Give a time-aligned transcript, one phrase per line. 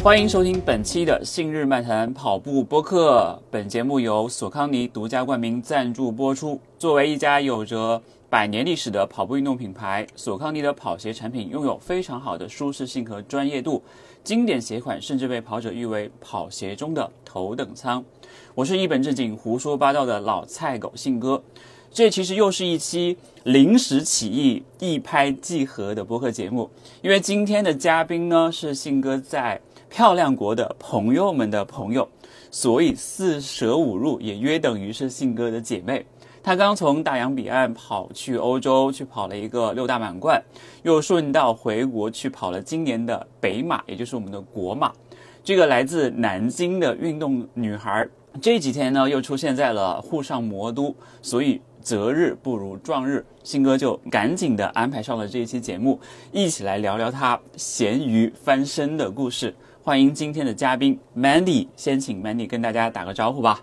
[0.00, 3.38] 欢迎收听本期的《信日漫谈跑步播客》。
[3.50, 6.58] 本节目由索康尼独家冠名赞助播出。
[6.78, 13.82] 作为一家有着百年历史的跑步运动品牌，索康尼的跑鞋产品拥有非常好的舒适性和专业度，
[14.24, 18.02] 经典鞋款甚至被跑者誉为跑鞋中的头等舱。
[18.54, 21.42] 我是一本正经胡说八道的老菜狗信哥。
[21.90, 26.70] 这其实又是一期临时起意、一拍即合的播客节目，
[27.02, 29.60] 因为今天的嘉宾呢是信哥在。
[29.90, 32.06] 漂亮国的朋友们的朋友，
[32.50, 36.04] 所以四舍五入也约等于是信哥的姐妹。
[36.42, 40.44] 她刚从大洋彼岸跑去欧洲，去跑了一个六大满贯，
[40.82, 44.92] 又顺道回国去跑了今年的北马，也就是我们的国马。
[45.42, 48.06] 这个来自南京的运动女孩，
[48.42, 55.98] 这几天呢又出现在了沪上魔都，所以择日不如撞日，信哥就赶紧的安排上了这一期节目，
[56.32, 59.54] 一起来聊聊他咸鱼翻身的故事。
[59.82, 63.60] 欢迎今天的嘉宾 Mandy，先请 Mandy 跟大家打个招呼吧。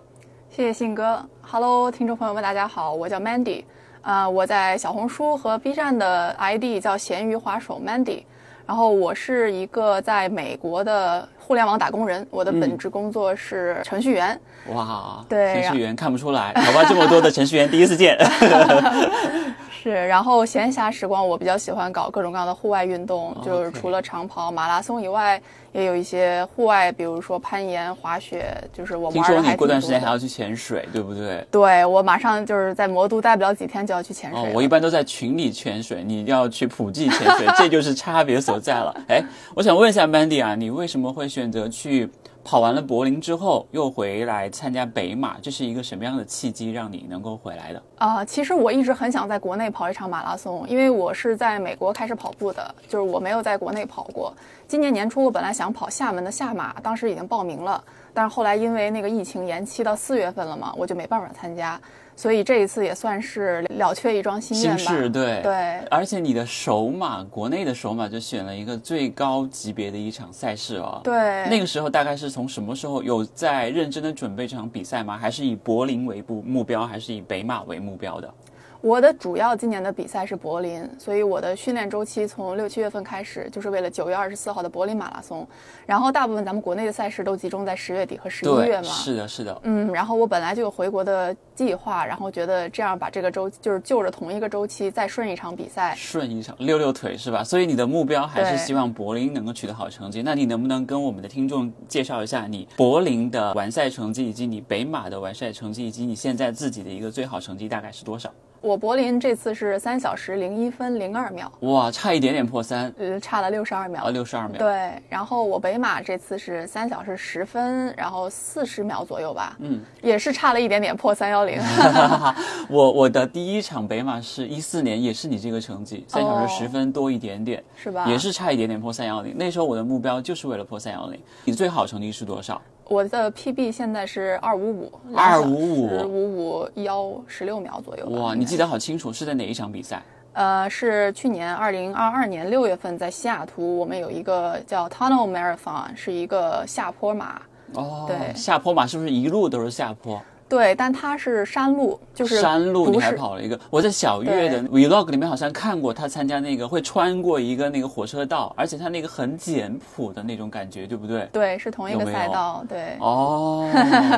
[0.50, 3.64] 谢谢信哥，Hello，听众朋友们，大家好，我叫 Mandy，
[4.02, 8.24] 呃，我在小红书和 B 站的 ID 叫咸鱼滑手 Mandy，
[8.66, 14.40] 然后我是一个在美国的互联网打工人，我的本职工作是程序员。
[14.74, 18.18] 哇，对，程序员看不出来，好吧，这么多的程序员第一次见。
[19.84, 25.40] 是，然后闲暇时光我比较喜欢搞各种各样的户外运动，就是除了长跑、马拉松以外，
[25.74, 31.46] 也有一些户外，比如说攀岩、滑雪，就是我听说你过段时间还要去潜水，对不对？
[31.52, 34.52] 对，我马上就是在魔都待不了几天就要去潜水。
[34.56, 38.92] 我一般都在群里潜水，你要去普济潜水，这就是差别所在了。
[39.08, 42.10] 哎，我想问一下 Mandy 啊，你为什么会选择去？
[42.46, 47.82] 跑完了柏林之后，又回来参加北马，这是一个什么样的契机让你能够回来的？
[47.98, 54.32] 啊，其实我一直很想在国内跑一场马拉松，因为我是在美国开始跑步的，就是我没有在国内跑过。
[54.68, 57.84] 今年年初我本来想跑厦门的厦马，当时已经报名了，
[58.14, 61.82] 但是后来因为那个疫情延期到四月份了嘛，我就没办法参加。
[62.16, 64.78] 所以这一次也算是了却一桩心愿吧。
[64.78, 65.54] 心事，对对。
[65.92, 71.02] 而且你的首马，国内的首马就选了一个最高级别的一场赛事哦。
[71.04, 71.14] 对。
[71.50, 75.18] 那个时候大概是从什么时候有在认真的准备这场比赛吗？
[75.18, 78.34] 还是以柏林为目目标，还是以北马为目标的？
[78.86, 85.48] 我的主要今年的比赛是柏林，所以我的训练周期从六七月份开始，就是为了九月二十四号的柏林马拉松。
[85.88, 88.88] 然后大部分咱们国内的赛事都集中在十月底和十一月嘛。
[88.90, 89.60] 是的，是的。
[89.64, 97.44] 嗯，然后我本来就有回国的计划，然后觉得这样把这个周就是就着同一个周期再顺一场比赛，顺一场溜溜腿是吧？
[97.44, 100.22] 所以你的目标还是希望柏林能够取得好成绩。
[100.22, 108.32] 那你能不能跟我们的听众介绍一下你柏林的完赛成绩，以及你北马的完赛成绩，以及你现在自己的一个最好成绩大概是多少？
[108.66, 114.58] 我柏林这次是三小时零一分零二秒，哇，差一点点破三，呃，差了六十二秒，啊，六十二秒。
[114.58, 121.62] 对，然后我北马这次是三小时十分，然后四十秒左右吧，嗯，也是差了一点点破三幺零。
[122.68, 128.08] 我我的第一场北马是一四年，也是你这个成绩，三小时十分多一点点，是吧？
[128.08, 129.38] 也是差一点点破三幺零。
[129.38, 131.22] 那时候我的目标就是为了破三幺零。
[131.44, 132.60] 你最好成绩是多少？
[132.88, 138.06] 我的 PB 现在是二五五，二五五五五幺十六秒左右。
[138.10, 140.02] 哇，你记得好清楚，是在哪一场比赛？
[140.34, 147.42] 呃，是去年二零二二年六月份在西雅图，我们有一个叫 Tunnel Marathon，是一个下坡马。
[147.74, 150.22] 哦，对，下坡马是不是一路都是下坡？
[150.48, 152.90] 对，但它是山路，就是山路。
[152.90, 161.28] 你还跑了一个，我在小月的 vlog 里面好像看过他参加那个会穿过一个那个火车道，而且他那个很简朴的那种感觉，对不对？
[161.34, 162.64] 对，是同一个赛道。
[162.70, 162.96] 对。
[163.00, 163.68] 哦，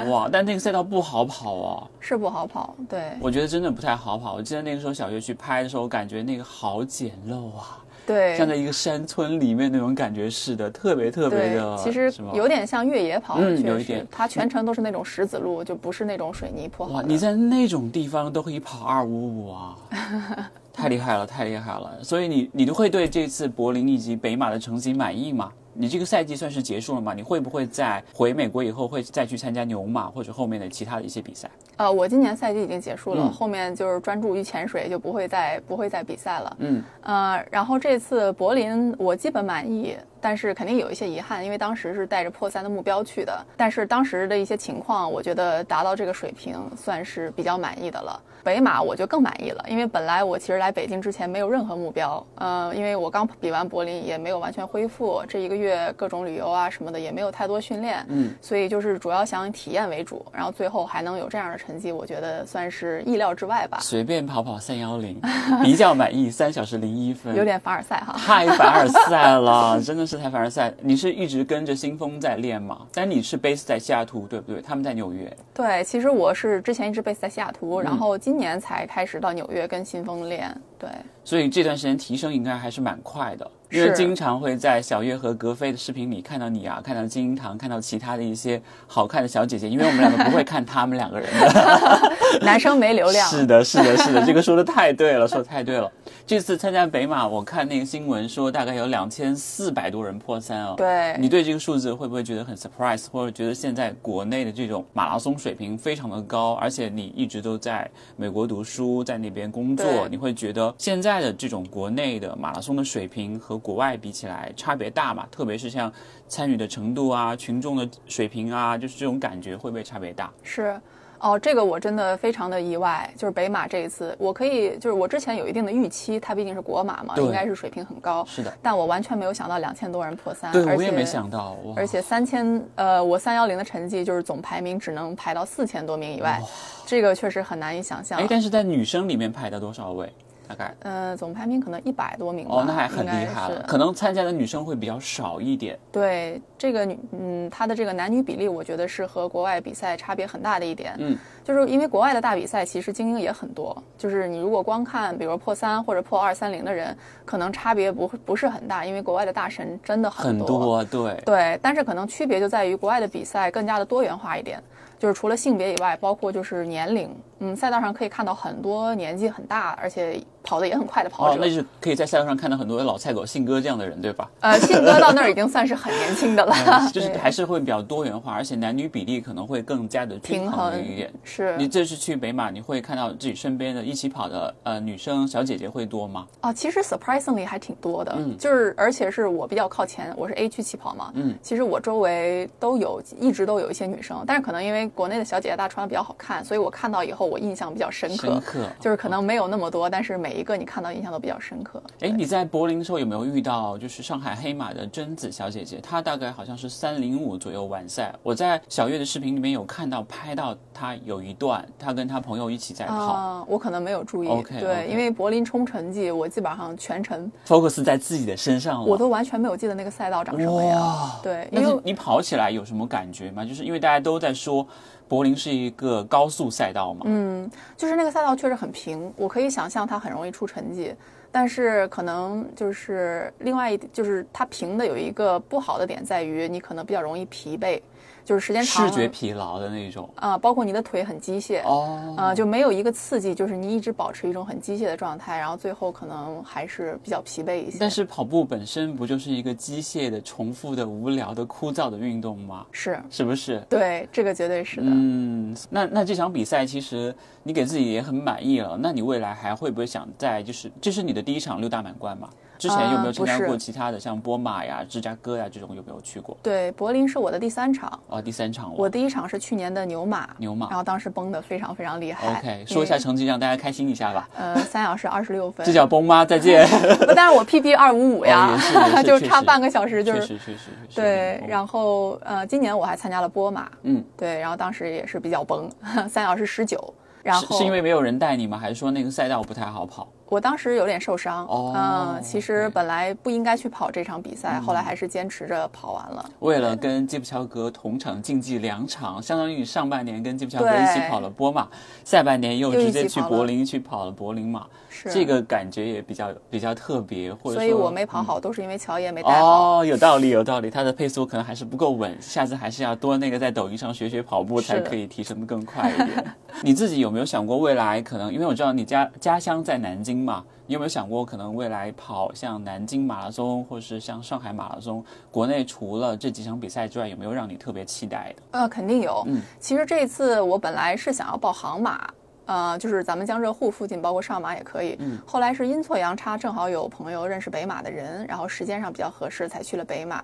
[0.09, 0.29] 哇！
[0.31, 1.87] 但那个赛道不好跑哦。
[1.99, 3.13] 是不好跑，对。
[3.21, 4.33] 我觉得真的不太好跑。
[4.33, 7.83] 我记得那个时候小月去拍的时候，我感觉那个好简陋啊。
[8.07, 14.07] 对，像在一个山村里面那种感觉似的，特别特别的，其实有点像越野跑，嗯，有一点。
[14.09, 16.87] 它全程都是那种石子路，就不是那种水泥坡。
[16.87, 19.75] 哇，你在那种地方都可以跑二五五啊，
[20.71, 22.01] 太厉害了，太厉害了。
[22.01, 25.51] 所以你你都会对这次柏林以及北马的成绩满意吗？
[25.79, 27.13] 你这个赛季算是结束了吗？
[27.13, 31.49] 你会不会在回美国以后会再去参加牛马或者后面的其他的一些比赛？
[31.75, 36.57] 呃，我今年赛季已经结束了，后面就是专注于潜水，就不会再不会再比赛了。
[36.59, 39.95] 嗯，呃，然后这次柏林我基本满意。
[40.21, 43.45] 但是肯定有一些遗憾，因为当时是带着破三的目标去的。
[43.55, 48.19] 但是当时的一些情况，我觉得达到这个水平算是比较满意的了。
[48.43, 63.79] 北马我就更满意了，因为本来我其实来北京之前没有任何目标， 呃，因为我刚比完柏林，也没有完全恢复，这一个月各种旅游啊什么的也没有太多训练，嗯，所以就是主要想以体验为主，然后最后还能有这样的成绩，我觉得算是意料之外吧。
[63.81, 65.19] 随便跑跑三幺零，
[65.61, 68.15] 比较满意，三小时零一分， 有点凡尔赛哈。
[68.25, 70.73] 太凡尔赛了，真的是太凡尔赛。
[70.81, 72.87] 你是一直跟着新风在练吗？
[72.93, 74.61] 但你是 base 在西雅图，对不对？
[74.61, 75.31] 他们在纽约。
[75.53, 80.49] 对，其实我是之前一直 base 在西雅图，然嗯后今年才开始到纽约跟新风练。
[80.79, 80.89] 对，
[81.23, 92.11] 所以这段时间提升应该还是蛮快的，因为经常会在小月和格菲的视频里看到你啊，看到金银堂，看到其他的一些好看的小姐姐，因为我们两个不会看他们两个人的。
[92.41, 93.27] 男生没流量。
[93.29, 95.91] 是的，是的，是的，这个说的太对了，说的太对了。
[96.25, 100.73] 这次参加北马，我看那个新闻说大概有两千四百多人破三哦。
[100.77, 115.27] 对你对这个数字会不会觉得很 surprise，或者觉得现在国内的这种马拉松水平非常的高，而且你一直都在美国读书，在那边工作，你会觉得现在的这种国内的马拉松的水平和国外比起来差别大嘛？
[115.31, 115.91] 特别是像
[116.27, 120.31] 参与的程度啊、群众的水平啊，就是这种感觉会不会差别大？
[120.43, 120.79] 是，
[121.19, 123.09] 哦，这个我真的非常的意外。
[123.17, 128.23] 就是北马这一次，我可以，就是我之前有一定的预期，它毕竟是国马嘛，应该是水平很高。
[128.25, 136.41] 是的，但我完全没有想到两千多人破三，对我也没想到，而且三千，呃，我三幺零的成绩就是总排名只能排到四千多名以外，
[136.85, 138.27] 这个确实很难以想象哎，。
[138.29, 140.11] 但是在女生里面排到多少位？
[140.47, 140.73] 大概？
[140.81, 143.63] 呃，总排名可能一百多名吧，哦，那还很厉害了。
[143.67, 145.77] 可能参加的女生会比较少一点。
[145.91, 150.93] 对这个女，嗯，她的这个男女比例，我觉得是和国外比赛差别很大的一点。
[150.97, 156.95] 嗯，就是因为国外的大比赛其实精英也很多，就是你如果光看，比如破三或者破二三零的人，
[157.25, 160.47] 可能差别不不是很大，因为国外的大神真的很多。
[160.47, 161.21] 多，对。
[161.25, 164.61] 对，但是可能区别就在于国外的比赛更加的多元化一点，
[164.97, 171.39] 就是除了性别以外，包括就是年龄，嗯，赛道上可以看到很多年纪很大，而且跑得也很快的跑哦，者。
[171.41, 174.29] 那就是可以在赛道上看到很多老菜狗信哥这样的人，对吧？
[174.41, 176.55] 呃，信哥到那儿已经算是很年轻的了，
[176.93, 181.11] 就是 还是会比较多元化，而且男女比例可能会更加的均平衡衡一点。
[181.23, 186.25] 是你这次去北马，你会看到自己身边的一起跑的呃女生小姐姐会多吗？
[186.41, 201.81] 哦，其实 surprisingly 还挺多的，嗯就是而且是我比较靠前，我是 A 区起跑嘛，嗯，其实我周围都有一直都有一些女生，但是可能因为国内的小姐姐大穿的比较好看，所以我看到以后我印象比较深刻，深刻就是可能没有那么多，但是每一个你看到印象都比较深刻。
[201.99, 205.79] 哎，你在柏林的时候有没有遇到就是上海黑马的贞子小姐姐？
[205.81, 208.13] 她大概好像是三零五左右完赛。
[208.23, 218.85] 我在小月的视频里面有看到拍到她有一段，她跟她朋友一起在跑、啊、我可能没有注意 OK，对因为柏林冲成绩我基本上全程 f o c u s 在自己的身上了。
[218.85, 221.11] 我都完全没有记得那个赛道长什么样。
[221.21, 223.43] 对，因为但是你跑起来有什么感觉吗？
[223.43, 224.65] 就是因为大家都在说
[225.07, 230.93] 柏林是一个高速赛道嘛，嗯，就是那个赛道确实很平，我可以想象它很容易出成绩。
[231.37, 237.79] 但是可能就是另外一，就是它平的有一个不好的点在于，你可能比较容易疲惫，
[238.25, 240.09] 就是时间长视觉疲劳的那种。
[240.15, 247.77] 啊、包括你的腿很机械，哦，啊，就没有一个刺激，就是你一直保持一种很机械的状态，然后最后可能还是比较疲惫一些。
[247.79, 252.65] 但是跑步本身不就是一个机械的、重复的、无聊的、枯燥的运动吗？
[252.71, 253.63] 是是不是？
[253.69, 254.87] 对，这个绝对是的。
[254.87, 257.13] 嗯，那那这场比赛其实
[257.43, 262.29] 你给自己也很满意了，那你未来还会不会想在就是这是你的第一场六大满贯嘛？
[262.57, 266.37] 之前有没有参加过其他的，像波马呀、芝加哥呀这种有没有去过？
[266.41, 268.75] 对，柏林是我的第三场，哦，第三场了。
[268.77, 272.39] 我第一场是去年的牛马，牛马然后当时崩的非常非常厉害。
[272.39, 274.29] OK，说一下成绩让大家开心一下吧。
[274.37, 276.23] 呃，三小时二十六 分，这叫崩吗？
[276.23, 276.65] 再见。
[277.05, 278.57] 不，但是我 PB 二五五呀，
[279.03, 280.21] 就差半个小时就是。
[280.21, 280.71] 确实确实。
[280.95, 285.69] 对，嗯然后呃，今年我还参加了波马，嗯，对，然后当时也是比较崩，
[286.07, 286.81] 三小时十九，
[287.21, 288.57] 然后是因为没有人带你吗？
[288.57, 290.07] 还是说那个赛道不太好跑？
[290.29, 296.29] 我当时有点受伤，哦嗯，其实本来不应该去跑这场比赛，嗯后来还是坚持着跑完了。
[296.39, 301.67] 为了跟基普乔格同场竞技两场，相当于你上半年跟基普乔格一起跑了波马，
[302.03, 304.65] 下半年又直接去柏林去跑了柏林马，
[304.97, 309.79] 是这个感觉也比较比较特别，或者所以我没跑好，都是因为乔爷没带好。
[309.79, 316.35] 哦，有道理，有道理，他的配速可能还是不够稳，下次还是要多那个在抖音上学学跑步，才可以提升的更快一点。
[316.63, 328.59] 你自己有没有想过未来可能，因为我知道你家家乡在南京嘛，你有没有想过可能未来跑像南京马拉松，或是像上海马拉松，国内除了这几场比赛之外，有没有让你特别期待的？
[328.59, 329.23] 呃，肯定有。
[329.27, 332.09] 嗯其实这次我本来是想要报杭马，
[332.47, 334.95] 呃，就是咱们江浙沪附近，包括上马也可以。
[334.99, 340.23] 嗯后来是阴错阳差，正好有朋友认识北马的人，然后时间上比较合适，才去了北马。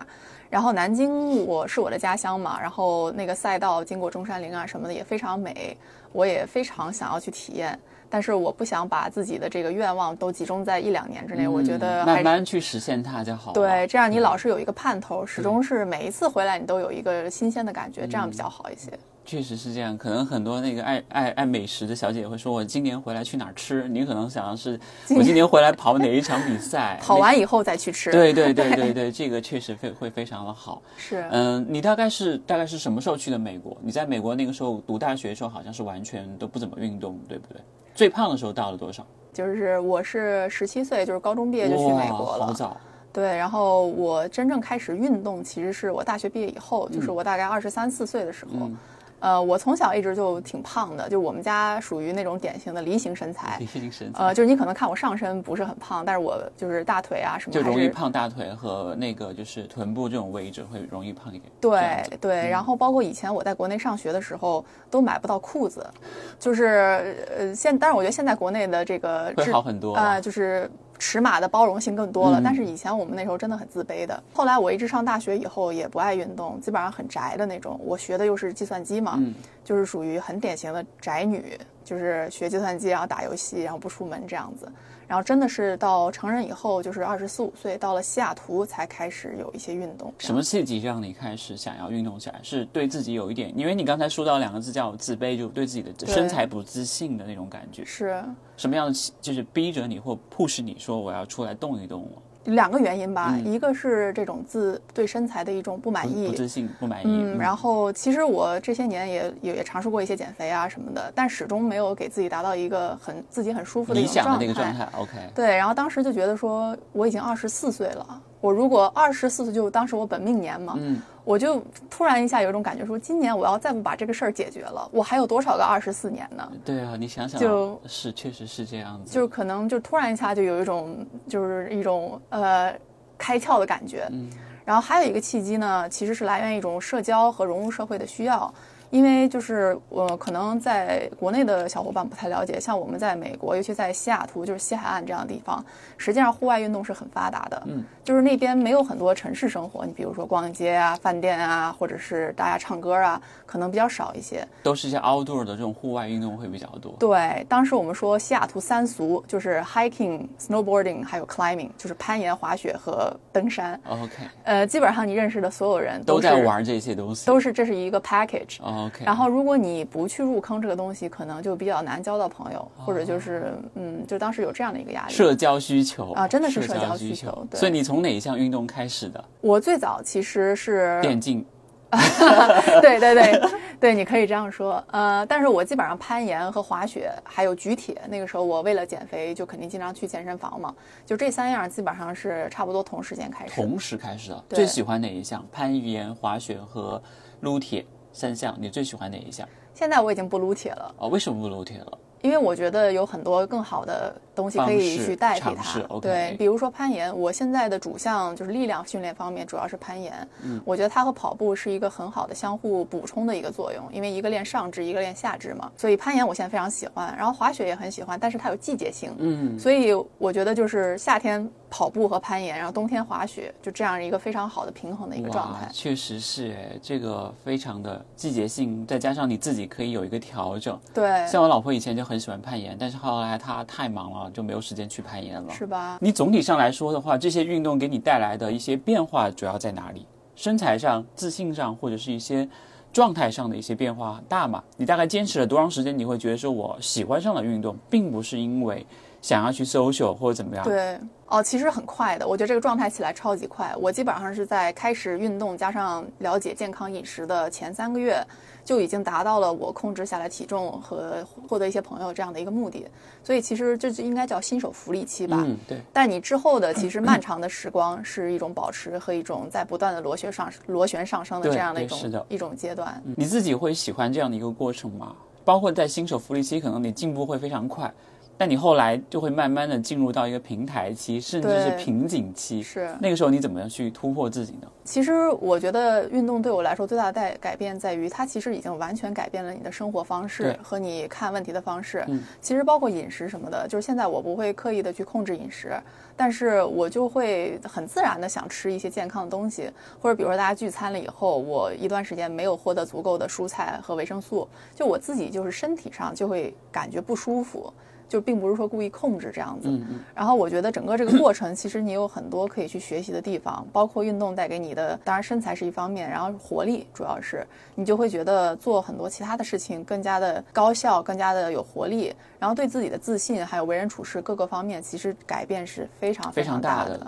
[0.49, 5.77] 然后南京我是我的家乡嘛，然后那个赛道经过中山陵啊什么的也非常美，
[6.11, 7.77] 我也非常想要去体验。
[8.09, 13.53] 但是我不想把自己的这个愿望都集中在一两年之内，我觉得慢慢去实现它就好了。
[13.55, 18.91] 对，这样你嗯老是有一个盼头，始终是每一次回来你都有一个新鲜的感觉，这样比较好一些。
[19.25, 23.87] 确实是这样，可能很多那个爱爱爱美食的小姐会说，我今年回来去哪儿吃？
[23.87, 24.79] 你可能想的是，
[25.15, 26.99] 我今年回来跑哪一场比赛？
[27.01, 28.11] 跑完以后再去吃。
[28.11, 30.81] 对对对 对对，这个确实会会非常的好。
[30.97, 33.77] 是，嗯，你大概是大概是什么时候去的美国？
[33.81, 37.61] 你在美国那个时候读大学的时候，好像是完全都不怎么运动，对不对？
[37.95, 39.05] 最胖的时候到了多少？
[39.31, 42.53] 就是我是十七岁，就是高中毕业就去美国了。
[42.53, 42.75] 早。
[43.13, 48.51] 对，然后我真正开始运动，其实是我大学毕业以后，就是我大概二十三四岁的时候。
[48.67, 48.77] 嗯
[49.23, 53.65] 呃，我从小一直就挺胖的，就我们家属于那种典型的梨形身材 梨。
[53.65, 61.49] 形身材，呃，就是你可能看我上身不是很胖，但是我就是大腿啊什么就容易胖大腿和那个就是臀部这种位置会容易胖一点。
[61.61, 65.89] 对对，然后包括以前我在国内上学的时候都买不到裤子，
[66.37, 70.69] 就是呃现，但是我觉得现在国内的这个会好很多啊呃，就是
[70.99, 72.39] 尺码的包容性更多了。
[72.39, 74.21] 嗯但是以前我们那时候真的很自卑的。
[74.33, 77.79] 后来我一直上大学以后也不爱运动，基本上很宅的那种。
[77.83, 79.33] 我学的又是计算机嘛，嗯
[79.63, 84.67] 就是属于很典型的宅女，就是学计算机，然后打游戏，然后不出门这样子。
[85.05, 90.11] 然后真的是到成人以后，就是二十四五岁，到了西雅图才开始有一些运动。
[90.17, 92.39] 什么契机让你开始想要运动起来？
[92.41, 97.83] 是对自己有一点，因为你刚才说到两个字叫自卑，就对自己的身材不自信的那种感觉。
[97.85, 98.23] 是
[98.63, 102.21] 什么样的契就是逼着你或迫使你说我要出来动一动我？
[102.53, 107.03] 两个原因吧，一个是这种自对身材的一种不满意，不不自信、不满意。
[107.05, 114.85] 嗯，然后其实我这些年也也也尝试过一些减肥啊什么的，但始终没有给自己达到一个很自己很舒服的一理种想的那个状态。
[114.85, 115.11] 态，OK。
[115.35, 126.51] 对，然后当时就觉得说，我已经二十四岁了，我如果二十四岁就当时我本命年嘛，嗯，我就突然一下有一种感觉说，今年我要再不把这个事儿解决了，我还有多少个二十四年呢？
[126.65, 129.09] 对啊，你想想，就是确实是这样子。
[129.09, 132.77] 就是可能就突然一下就有一种就是一种呃
[133.17, 134.09] 开窍的感觉。
[134.11, 134.29] 嗯
[134.65, 138.53] 然后还有一个契机呢，其实是来源于一种社交和融入社会的需要。
[138.93, 145.65] 因为就是我可能在国内的小伙伴不太了解，像我们在美国，尤其在西雅图，就是西海岸这样的地方，
[145.97, 147.63] 实际上户外运动是很发达的。
[147.65, 153.19] 嗯，就是那边没有很多城市生活，你比如说逛街啊、饭店啊，或者是大家唱歌啊，
[153.53, 154.43] 可能比较少一些。
[154.63, 156.95] 都是一些 outdoor 的这种户外运动会比较多。
[156.97, 163.79] 对，当时我们说西雅图三俗就是 hiking、snowboarding 还有 climbing，就是攀岩、滑雪和登山。
[163.87, 164.11] OK，
[164.43, 167.27] 呃，基本上你认识的所有人都是在玩这些东西。
[167.27, 168.59] 都是这是一个 package。
[168.63, 175.13] OK，然后，如果你不去入坑这个东西，可能就比较难交到朋友，或者就是，嗯，就当时有这样的一个压力。
[175.13, 179.23] 社交需求啊真的是社社交需需求对所以你从哪一项运动开始的？
[179.41, 181.45] 我最早其实是电竞。
[182.81, 183.41] 对对对
[183.79, 184.83] 对，你可以这样说。
[184.91, 190.73] 呃，但是我基本上攀岩和滑雪还有举铁，那个时候我为了减肥，就肯定经常去健身房嘛。
[191.05, 193.53] 就这三样基本上是差不多同时间开始。
[193.53, 194.43] 同时开始的。
[194.49, 195.45] 最喜欢哪一项？
[195.51, 197.01] 攀岩、滑雪和
[197.41, 199.47] 撸铁三项，你最喜欢哪一项？
[199.73, 201.97] 现在我已经不撸铁了，哦，为什么不撸铁了？
[202.23, 205.81] 因为我觉得有很多更好的东西可以去代替它。
[206.01, 210.25] 对，比如说攀岩，我现在的主项就是力量训练方面，主要是攀岩。
[210.41, 215.69] 嗯，我觉得它和跑步是一个很好的相互补充的一个作用，因为一个练上肢，一个练下肢嘛。
[215.75, 219.13] 所以攀岩我现在非常喜欢，然后滑雪也很喜欢，但是它有季节性。
[219.17, 225.69] 嗯，所以我觉得就是夏天跑步和攀岩，然后冬天滑雪，就这样一个非常好的平衡的一个状态，。
[225.73, 230.79] 确实是哎，这个非常的季节性，再加上你自己可以有一个调整。
[230.93, 235.53] 对，像我老婆以前就很喜欢攀岩，但是后来他太忙了，就没有时间去攀岩了。
[235.53, 235.97] 是吧？
[236.01, 240.05] 你总体上来说的话，这些运动给你带来的一些变化主要在哪里？
[240.35, 242.47] 身材上、自信上，或者是一些
[242.91, 244.63] 状态上的一些变化大吗？
[244.77, 245.97] 你大概坚持了多长时间？
[245.97, 248.85] 你会觉得说我喜欢上了运动，并不是因为
[249.21, 250.63] 想要去 social 或者怎么样？
[250.65, 250.99] 对，
[251.33, 253.73] 哦，其实很快的，我觉得这个状态起来超级快。
[253.79, 258.23] 我基本上是在开始运动加上了解健康饮食的前三个月，
[258.63, 262.85] 就已经达到了我控制下来体重和获得一些朋友这样的一个目的。
[263.23, 265.43] 所以其实这就应该叫新手福利期吧。
[265.43, 265.81] 嗯，对。
[265.91, 273.01] 但你之后的其实 漫长的时光是一种保持和一种在不断的螺旋上螺旋上升的这样的一种的一种阶段。
[273.17, 275.15] 你自己会喜欢这样的一个过程吗？
[275.43, 277.91] 包括在新手福利期，可能你进步会非常快，
[278.37, 282.61] 但你后来就会慢慢的进入到一个平台期，甚至是瓶颈期。
[282.63, 284.67] 是那个时候你怎么样去突破自己呢？
[284.83, 292.03] 其实我觉得运动对我来说最大的改改变在于，它其实已经完全改变了你的生活方式和你看问题的方式。
[292.07, 295.79] 嗯其实包括饮食什么的，就是现在我不会刻意的去控制饮食，
[296.17, 299.69] 但是我就会很自然的想吃一些健康的东西，
[300.01, 307.71] 或者比如说大家聚餐了以后，我一段时间没有获得足够的蔬菜和维生素，就我自己就是身体上就会感觉不舒服。
[308.13, 317.43] 就并不是说故意控制这样子，嗯嗯，然后我觉得整个这个过程，其实你有很多可以去学习的地方，包括运动带给你的，当然身材是一方面，然后活力主要是
[317.73, 327.01] 你就会觉得做很多其他的事情更加的高效，更加的有活力，然后对自己的自信还有为人处事各个方面，其实改变是非常非常大大的，是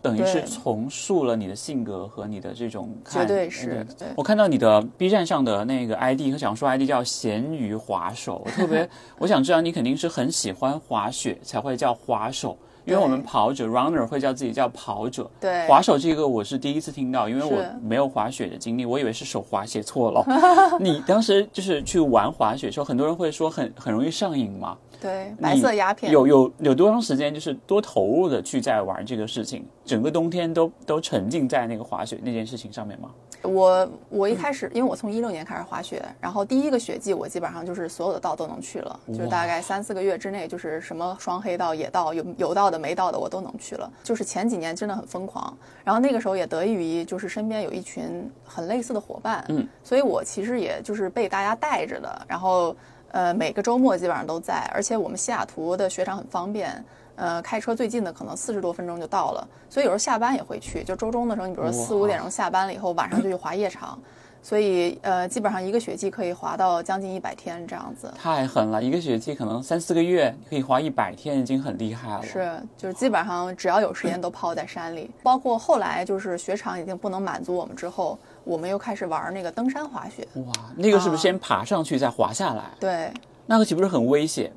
[0.00, 3.26] 等于是重塑了你的性格和你的这种看。
[3.26, 12.56] 绝对是对我看到你的 B 站上的那个 ID 和想说 ID 叫咸鱼滑手，我 特别我想知道你肯定是很喜欢滑雪才会叫滑手。
[12.84, 20.78] 因为我们跑者 runner 会叫自己叫跑者，对滑手这个我是第一次听到，因为我没有滑雪的经历，我以为是手滑写错了。
[20.80, 33.10] 你当时就是去玩滑雪的时候，很多人会说很很容易上瘾嘛，对白色鸦片有有有多长时间就是多投入的去在玩这个事情，整个冬天都都沉浸在那个滑雪那件事情上面吗？
[33.42, 43.90] 我我一开始，因为我从一六年开始滑雪，然后第一个雪季我基本上就是所有的道都能去了，就是大概三四个月之内，就是什么双黑道、野道、有有道的、没道的我都能去了。
[44.04, 52.76] 就是前几年真的很疯狂，然后那个时候也得益于就是身边有一群很类似的伙伴，嗯，所以我其实也就是被大家带着的，然后
[53.12, 56.84] 呃每个周末基本上都在，而且我们西雅图的雪场很方便。
[57.14, 60.82] 呃，开车最近的可能四十多分钟就到了，所以有时候下班也会去。
[60.82, 63.98] 就周中的时候，你比如说四五点钟下班了以后，晚上就去滑夜场，
[64.42, 68.12] 所以呃，基本上一个雪季可以滑到将近一百天这样子。
[68.16, 72.22] 太狠了，一个雪季可能三四个月可以滑一百天，已经很厉害了。
[72.22, 75.10] 是，就是基本上只要有时间都泡在山里。
[75.22, 80.26] 包括后来就是雪场已经不能满足我们之后，我们又开始玩那个登山滑雪。
[80.34, 82.64] 哇，那个是不是啊先爬上去再滑下来？
[82.80, 83.12] 对，
[83.46, 84.52] 那个岂不是很危险？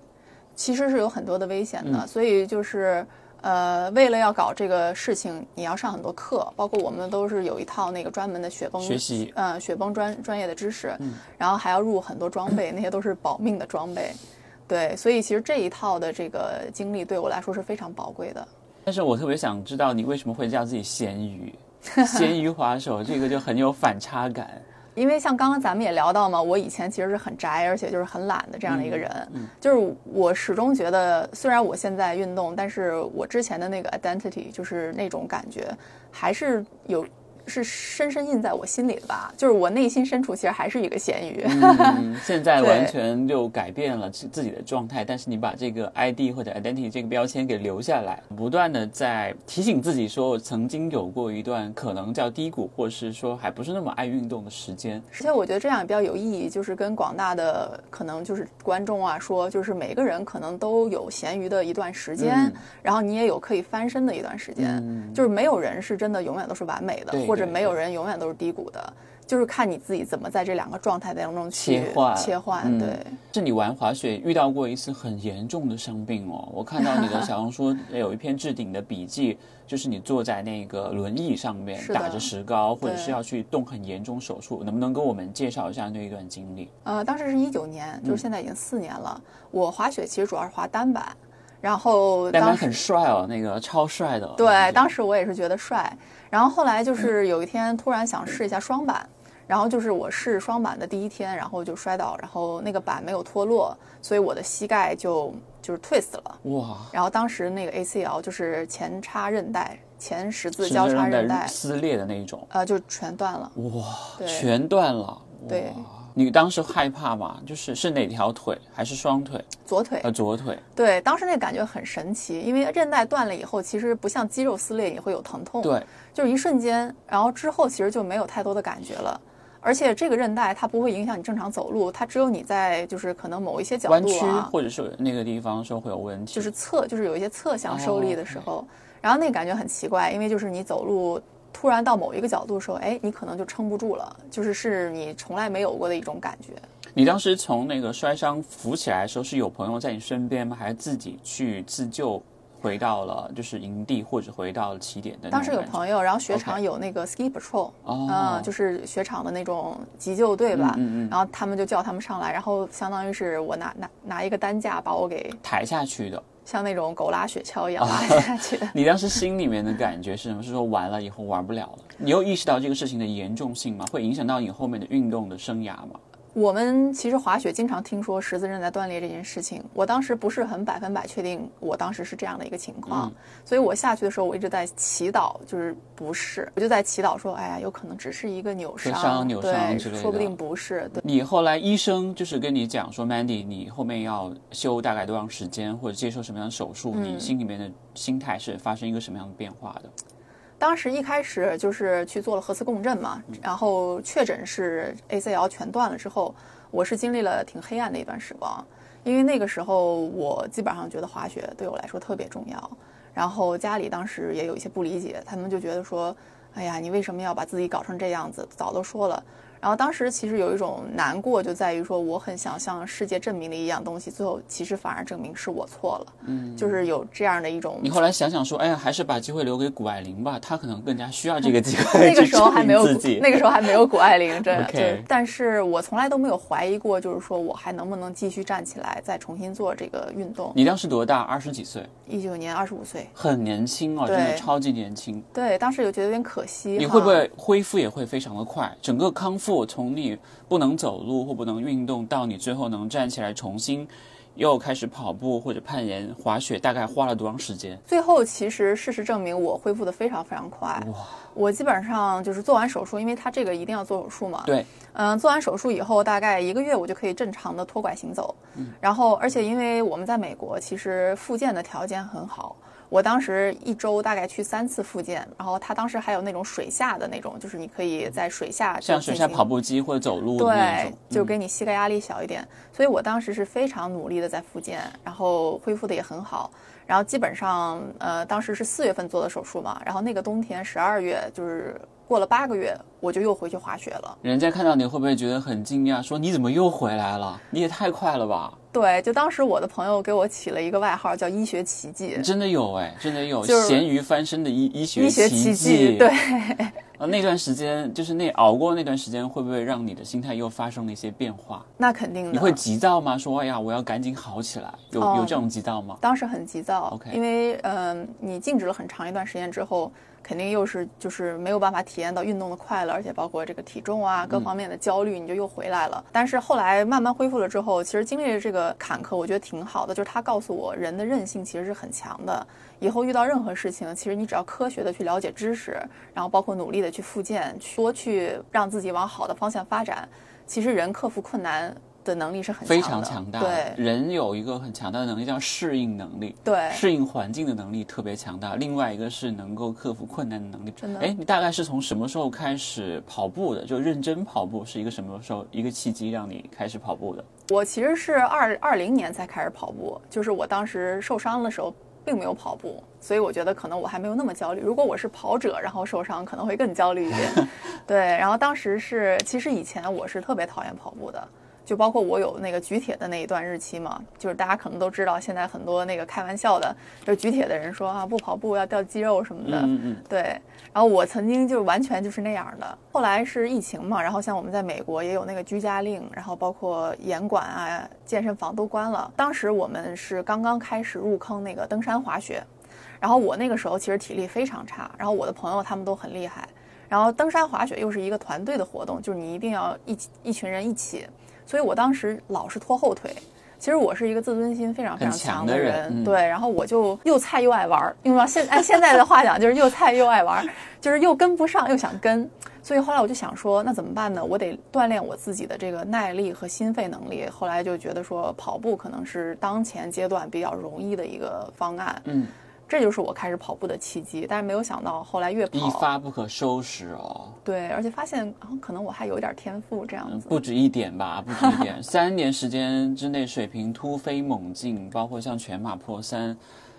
[0.55, 3.05] 其实是有很多的危险的，所以就是
[3.41, 10.97] 呃，为了要搞这个事情，你要上很多课，包括我们都是有一套那个专门的雪崩学习呃，雪崩专专业的知识，
[11.37, 14.11] 然后还要入很多装备，那些都是保命的装备。
[14.67, 18.47] 对，所以其实这一套的这个经历对我来说是非常宝贵的。
[18.85, 21.53] 但是我特别想知道你为什么会叫自己咸鱼？
[22.05, 24.49] 咸鱼滑手这个就很有反差感。
[24.95, 29.11] 因为像刚刚咱们也聊到嘛，我以前其实是很宅，而且就是很懒的这样的一个人。
[29.59, 35.69] 就是我始终觉得，虽然我现在运动，但是我之前的那个 identity，就是那种感觉，
[36.11, 37.05] 还是有
[37.47, 39.33] 是深深印在我心里的吧。
[39.37, 41.43] 就是我内心深处其实还是一个咸鱼。
[41.45, 55.01] 嗯， 现在完全就改变了自自己的状态，但是你把这个 ID 或者 identity 这个标签给留下来，不断的在提醒自己说，我曾经有过一段可能叫低谷，或是说还不是那么爱运动的时间。
[55.11, 68.93] 而且我觉得这样也比较有意义，就是跟广大的可能就是观众啊说，就是每个人可能都有咸鱼的一段时间，嗯然后你也有可以翻身的一段时间，嗯就是没有人是真的永远都是完美的，对对或者没有人永远都是低谷的，
[69.27, 72.97] 就是看你自己怎么在这两个状态当中去切换切换，嗯对。
[73.33, 76.47] 是你玩滑雪遇到过一次很严重的伤病哦。
[76.53, 86.69] 我看到你的 小红书有一篇置顶的笔记，就是你坐在那个轮椅上面是打着石膏，或者是要去动很严重手术，能不能跟我们介绍一下那一段经历？
[86.85, 89.21] 呃，当时是一九年，嗯就是现在已经四年了。
[89.51, 91.05] 我滑雪其实主要是滑单板，
[91.65, 94.27] 然后当时很帅哦，那个超帅的。
[94.37, 95.91] 对，当时我也是觉得帅，
[96.29, 99.09] 然后后来就是有一天突然想试一下双板，
[99.47, 113.51] 然后就是我试双板的第一天，然后就摔倒，然后那个板没有脱落，所以我的膝盖就就是 twist 了，哇，然后当时那个 ACL 就是前叉韧带、前十字交叉韧韧带，撕裂的那一种，呃，就全断了。
[113.55, 115.19] 哇，全断了。
[115.49, 117.41] 对哇，你当时害怕吗？
[117.45, 119.43] 就是是哪条腿还是双腿？
[119.65, 120.57] 左腿呃，左腿。
[120.73, 129.19] 对，当时那感觉很神奇，因为韧带断了以后，其实不像肌肉撕裂也会有疼痛，对，就是一瞬间，然后之后其实就没有太多的感觉了。
[129.59, 136.33] 而且这个韧带它不会影响你正常走路，它只有你在就是可能某一些角弯曲度啊，或者是那个地方说会有问题。
[136.33, 138.65] 就是侧就是有一些侧向受力的时候，
[139.01, 141.19] 然后那个感觉很奇怪，因为就是你走路
[141.55, 146.51] 突然到某一个角度的时候，哎，你可能就撑不住了，就是是你从来没有过的一种感觉。
[146.93, 150.53] 你当时从那个摔伤扶起来的时候，是有朋友在你身边吗？
[150.53, 152.21] 还是自己去自救
[152.65, 155.29] 回到了就是营地或者回到了起点的。
[155.29, 166.23] 当时有朋友，然后雪场有那个 ski patrol，嗯，就是雪场的那种急救队吧，嗯嗯，然后他们就叫他们上来，然后相当于是我拿拿拿一个担架把我给抬下去的。
[166.43, 168.67] 像那种狗拉雪橇一样拉下去的。
[168.73, 170.43] 你当时心里面的感觉是什么？
[170.43, 171.79] 是说完了以后玩不了了？
[171.97, 173.83] 你有意识到这个事情的严重性吗？
[173.91, 175.99] 会影响到你后面的运动的生涯吗？
[176.35, 183.09] 我们其实滑雪经常听说十字韧带断裂这件事情，我当时不是很百分百确定，我当时是这样的一个情况，
[183.45, 190.89] 所以我下去的时候我一直在祈祷，就是不是，我就在祈祷说，哎呀，有可能只是一个扭伤，扭伤之类的，说不定不是。
[190.93, 196.93] 对你后来医生就是跟你讲说，Mandy，你后面要休大概多长时间，或者接受什么样的手术？
[196.95, 199.89] 你心里面的心态是发生一个什么样的变化的？
[200.65, 206.33] 当时一开始就是去做了核磁共振嘛，然后确诊是 ACL 全断了之后，
[206.71, 208.65] 我是经历了挺黑暗的一段时光，
[209.03, 212.71] 因为那个时候我基本上觉得滑雪对我来说特别重要，
[213.13, 216.15] 然后家里当时也有一些不理解，他们就觉得说，
[216.55, 218.43] 哎呀，你为什么要把自己搞成这样子？
[218.55, 219.23] 早都说了。
[219.65, 226.13] 然后当时其实有一种难过，就在于说我很想向世界证明的一样东西，最后其实反而证明是我错了。
[226.27, 227.79] 嗯，就是有这样的一种。
[227.81, 231.99] 你后来想想说，哎呀，还是把机会留给谷爱凌吧，她可能更加需要这个机会。
[232.13, 232.85] 那个时候还没有，
[233.19, 234.99] 那个时候还没有谷爱凌，真的。
[235.09, 240.53] 但是我从来都没有怀疑过，就是说我还能不能继续站起来，再重新做这个运动。
[240.55, 241.21] 你当时多大？
[241.21, 241.83] 二十几岁？
[242.05, 243.09] 一九年，二十五岁。
[243.15, 245.23] 很年轻哦，真的超级年轻。
[245.33, 246.77] 对，当时有觉得有点可惜。
[246.77, 248.71] 你会不会恢复也会非常的快？
[248.79, 250.17] 整个康复从你。
[250.47, 253.87] 不能走路或不能运动，到你最后能站起来重新
[254.35, 257.75] 又开始跑步或者攀岩、滑雪，大概花了多长时间？
[257.83, 260.67] 最后其实事实证明，我恢复的非常非常快。
[260.91, 260.99] 哇！
[261.33, 264.43] 我基本上就是做完手术，因为他这个一定要做手术嘛。
[264.45, 264.63] 对。
[264.93, 268.35] 嗯，做完手术以后，大概一个月我就可以正常的拖拐行走。
[268.55, 268.71] 嗯。
[268.79, 272.55] 然后，而且因为我们在美国，其实复健的条件很好。
[272.89, 282.47] 我当时一周大概去三次复健，然后他当时还有那种水下的那种，就是你可以在水下像水下跑步机或者走路对，就给你膝盖压力小一点。
[282.71, 286.51] 所以我当时是非常努力的在复健，然后恢复的也很好。
[286.85, 291.75] 然后基本上，呃，当时是四月份做的手术嘛，然后那个冬天十二月就是
[292.07, 294.17] 过了八个月，我就又回去滑雪了。
[294.21, 297.39] 人家看到你会不会觉得很惊讶，说你怎么又回来了？
[297.49, 298.53] 你也太快了吧！
[298.71, 302.19] 对，就当时我的朋友给我起了一个外号，叫“医学奇迹”。
[302.23, 305.97] 真的有哎，真的有咸鱼翻身的医医学奇迹。
[305.97, 306.09] 对，
[306.97, 311.65] 呃，那段时间就是那熬过那段时间，会不会让你的心态又发生了一些变化？
[311.77, 312.31] 那肯定的。
[312.33, 313.17] 你会急躁吗？
[313.17, 315.97] 说哎呀，我要赶紧好起来，有有这种急躁吗？
[316.01, 316.89] 当时很急躁。
[316.95, 319.91] OK，因为嗯，你静止了很长一段时间之后。
[320.27, 326.03] 肯定又是就是没有办法体验到运动的快乐，而且包括这个体重啊各方面的焦虑，你就又回来了。
[326.11, 329.93] 但是后来慢慢恢复了之后，其实经历了这个坎坷，我觉得挺好的。
[329.93, 332.47] 就是他告诉我，人的韧性其实是很强的。
[332.79, 335.81] 以后遇到任何事情，其实你只要科学的去了解知识，
[336.13, 340.07] 然后包括努力的去复健，多去让自己往好的方向发展，
[340.45, 341.75] 其实人克服困难。
[342.05, 343.47] 的能力是很非常强大的。
[343.47, 346.33] 对，人有一个很强大的能力叫适应能力。
[346.43, 348.55] 对，适应环境的能力特别强大。
[348.55, 350.71] 另外一个是能够克服困难的能力。
[350.75, 350.99] 真的。
[351.01, 353.65] 哎，你大概是从什么时候开始跑步的？
[353.65, 357.25] 就认真跑步是一个什么时候一个契机让你开始跑步的？
[357.49, 364.61] 我其实是二二零年才开始跑步，就是我当时受伤的时候并没有跑步，所以我觉得可能我还没有那么焦虑。
[364.61, 367.49] 如果我是跑者，然后受伤可能会更焦虑一点。
[367.85, 371.27] 对，然后当时是其实以前我是特别讨厌跑步的。
[371.65, 376.73] 就包括我有那个举铁的那一段日期嘛，就是大家可能都知道，现在很多那个开玩笑的，
[377.03, 379.59] 就举铁的人说啊，不跑步要掉肌肉什么的。
[379.61, 379.97] 嗯嗯。
[380.07, 380.39] 对。
[380.71, 382.77] 然后我曾经就完全就是那样的。
[382.91, 389.09] 后来是疫情嘛，然后像我们在美国也有那个居家令，然后包括严管啊，健身房都关了。
[389.15, 392.43] 当时我们是刚刚开始入坑那个登山滑雪，
[392.99, 396.45] 然后我那个时候其实体力非常差，然后我的朋友他们都很厉害，
[396.89, 401.07] 然后登山滑雪又是一个团队的活动，就是你一定要一起一群人一起。
[401.45, 403.15] 所以我当时老是拖后腿，
[403.59, 412.29] 其实我是一个自尊心非常非常强的人，对，然后我就又菜又爱玩儿，用到现按现在的话讲就是又菜又爱玩儿，就是又跟不上又想跟，
[412.61, 414.23] 所以后来我就想说，那怎么办呢？
[414.23, 417.27] 我得锻炼我自己的这个耐力和心肺能力。
[417.29, 422.27] 后来就觉得说跑步可能是当前阶段比较容易的一个方案，嗯。
[422.67, 427.27] 这就是我开始跑步的契机，但是没有想到后来越跑一发不可收拾哦。
[427.43, 430.27] 对，而且发现可能我还有一点天赋这样子。
[430.27, 431.81] 不止一点吧，不止一点。
[431.83, 436.35] 三年时间之内，水平突飞猛进，包括像全马破三，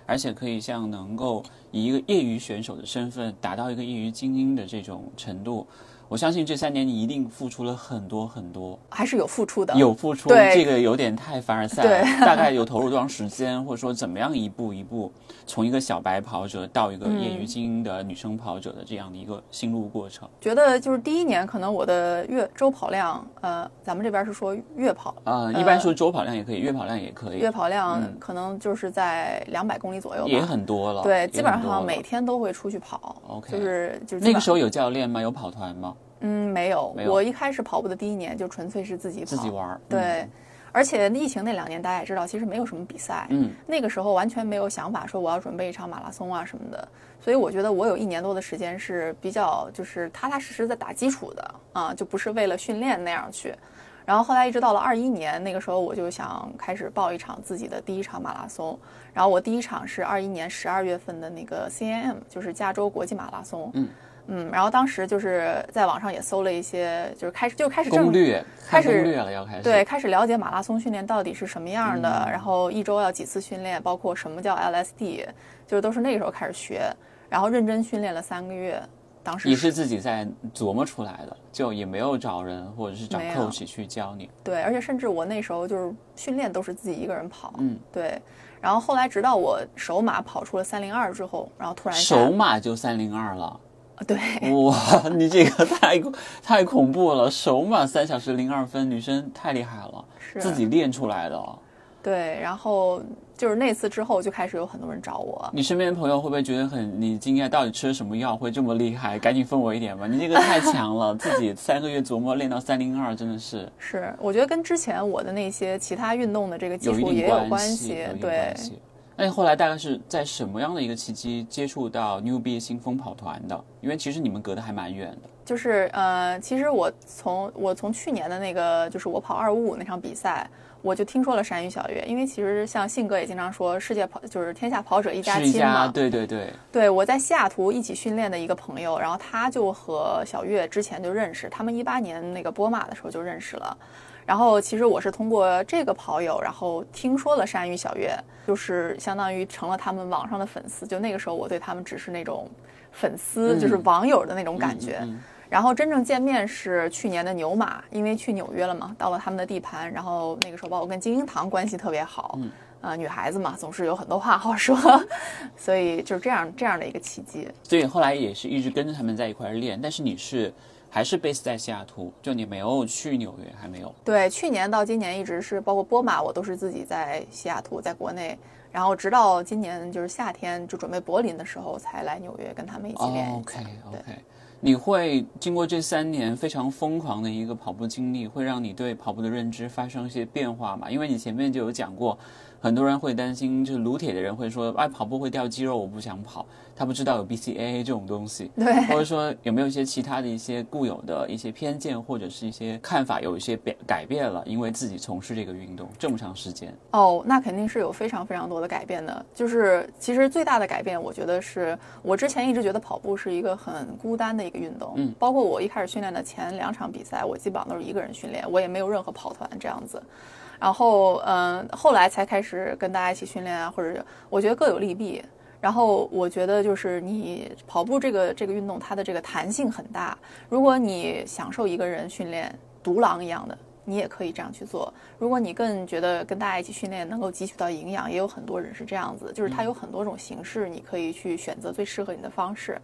[0.07, 5.67] 而且可以像能够以一个业余选手的身份达到一个业余精英的这种程度。
[6.09, 9.75] 我相信这三年你一定付出了很多很多，还是有付出的。
[9.75, 12.27] 有付出，对这个有点太凡尔赛了。
[12.27, 15.13] 大概有投入多长时间，或者说怎么样一步一步
[15.47, 20.29] 从一个小白跑者到一个业余精英的女生跑者的这样的一个心路过程？
[20.41, 30.29] 觉得就是第一年可能我的月周跑量，呃，咱们这边是说月跑，啊、一般说周跑量也可以，月跑量也可以，月跑量可能就是在两百公里左右吧。
[30.31, 31.03] 也很多了。
[31.03, 33.17] 对，基本上每天都会出去跑。
[33.27, 35.21] OK 就是就是那个时候有教练吗？
[35.21, 35.95] 有跑团吗？
[36.21, 39.81] 嗯没有，没有我一开始跑步的第一年就纯粹是自己跑，自己玩儿。
[39.89, 40.29] 对。
[40.73, 43.27] 而且疫情那两年，大家也知道，其实没有什么比赛。
[43.31, 46.87] 嗯，那个时候完全没有想法说我要准备一场马拉松啊什么的。
[47.19, 53.55] 所以我觉得我有一年多的时间是比较就是踏踏实实在打基础的啊，就不是为了训练那样去。
[54.05, 58.79] 然后后来一直到了二一年，那个时候我就想开始报一场自己的第一场马拉松。
[59.15, 63.71] 然后我第一场是二一年十二月份的那个 CAM，就是加州国际马拉松。
[63.73, 63.89] 嗯
[64.29, 75.27] 嗯，然后当时就是在网上也搜了一些，就是开始就开始攻略开始攻略了，要开始对，开始了解马拉松训练到底是什么样的，嗯然后一周要几次训练，包括什么叫 LSD，
[75.67, 76.83] 就是都是那个时候开始学，
[77.29, 78.83] 然后认真训练了三个月。
[79.23, 84.31] 当时也是自己在琢磨出来的，就也没有找人或者是找 coach 去教你。
[84.45, 88.23] 对，而且甚至我那时候就是训练都是自己一个人跑，嗯，对。
[88.61, 93.59] 然后后来直到我首马跑出了三零二之后，然后突然下首马就三零二了，
[94.07, 94.19] 对
[94.53, 96.03] 哇，你这个太
[96.43, 97.31] 太恐怖了！
[97.31, 101.43] 首马三小时零二分，女生太厉害了，是自己练出来的。
[102.03, 103.03] 对，然后
[103.37, 107.49] 就是那次之后就开始有很多人找我，你身边的朋友会不会觉得很你惊讶？
[107.49, 109.19] 到底吃了什么药会这么厉害？
[109.19, 110.07] 赶紧分我一点吧！
[110.07, 118.55] 你这个太 强了，自己三个月琢磨练到三零二，真的是是我觉得跟之前我的那些其他运动的这个基有一础也有关系，对。
[119.17, 123.65] 那你后来大概是在什么样的一个契机接触到 New B 新风跑团的？
[123.81, 125.29] 因为其实你们隔得还蛮远的。
[125.45, 130.47] 就是呃，其实我从我从去年的那个就是我跑二五五那场比赛，
[130.83, 135.89] 我就听说了山雨小月，因为其实像信哥也经常说世界跑就是天下跑者一家是一家，亲嘛。
[135.89, 143.79] 对对对，对，我在西雅图一起训练的一个朋友，然后他就和小月之前就认识，他们一八年那个波马的时候就认识了。
[144.27, 150.87] 然后其实我是通过这个跑友，然后听说了山芋小月，就是相当于成了他们网上的粉丝。
[150.87, 152.51] 就那个时候我对他们只是那种
[152.91, 154.99] 粉丝，嗯就是网友的那种感觉。
[155.03, 164.77] 嗯嗯然后真正见面是去年的牛马，因为去纽约了嘛，到了他们的地盘，然后那个时候包括跟金英堂关系特别好，嗯呃，女孩子嘛总是有很多话好说，
[165.57, 167.49] 所以就是这样这样的一个契机。
[167.63, 170.53] 所以后来也是一直跟着他们在一块儿练，但是你是
[170.97, 173.95] 还是 base 在西雅图，就你没有去纽约，还没有。
[174.03, 178.39] 对，去年到今年一直是包括波马，我都是自己在西雅图，在国内，
[178.73, 183.31] 然后直到今年就是夏天就准备柏林的时候才来纽约跟他们一起练。
[183.31, 183.59] OK
[183.93, 184.25] 对 OK，
[184.59, 190.91] 你会经过这三年非常疯狂的一个跑步经历，会让你对跑步的认知发生一些变化吗？
[190.91, 192.19] 因为你前面就有讲过，
[192.67, 196.45] 很多人会担心，就是撸铁的人会说，哎，跑步会掉肌肉，我不想跑。
[196.75, 206.75] 他不知道有 BCAA 这种东西，对或者说有没有一些其他的一些固有的一些偏见或者是一些看法有一些变改变了，因为自己从事这个运动这么长时间。
[206.91, 209.25] 哦，那肯定是有非常非常多的改变的。
[209.33, 214.93] 就是其实最大的改变，我觉得是我之前一直觉得跑步是一个很孤单的一个运动。
[214.97, 220.03] 嗯包括我一开始训练的前两场比赛，我基本上都是一个人训练，我也没有任何跑团这样子。
[220.61, 225.23] 然后，嗯、后来才开始跟大家一起训练啊，或者我觉得各有利弊。
[225.59, 230.17] 然后我觉得就是你跑步这个这个运动，它的这个弹性很大。
[230.49, 234.93] 如果你享受一个人训练，独狼一样的，你也可以这样去做。
[235.19, 242.81] 如果你更觉得跟大家一起训练能够汲取到营养，也有很多人是这样子，就是它有很多种形式，你可以去选择最适合你的方式。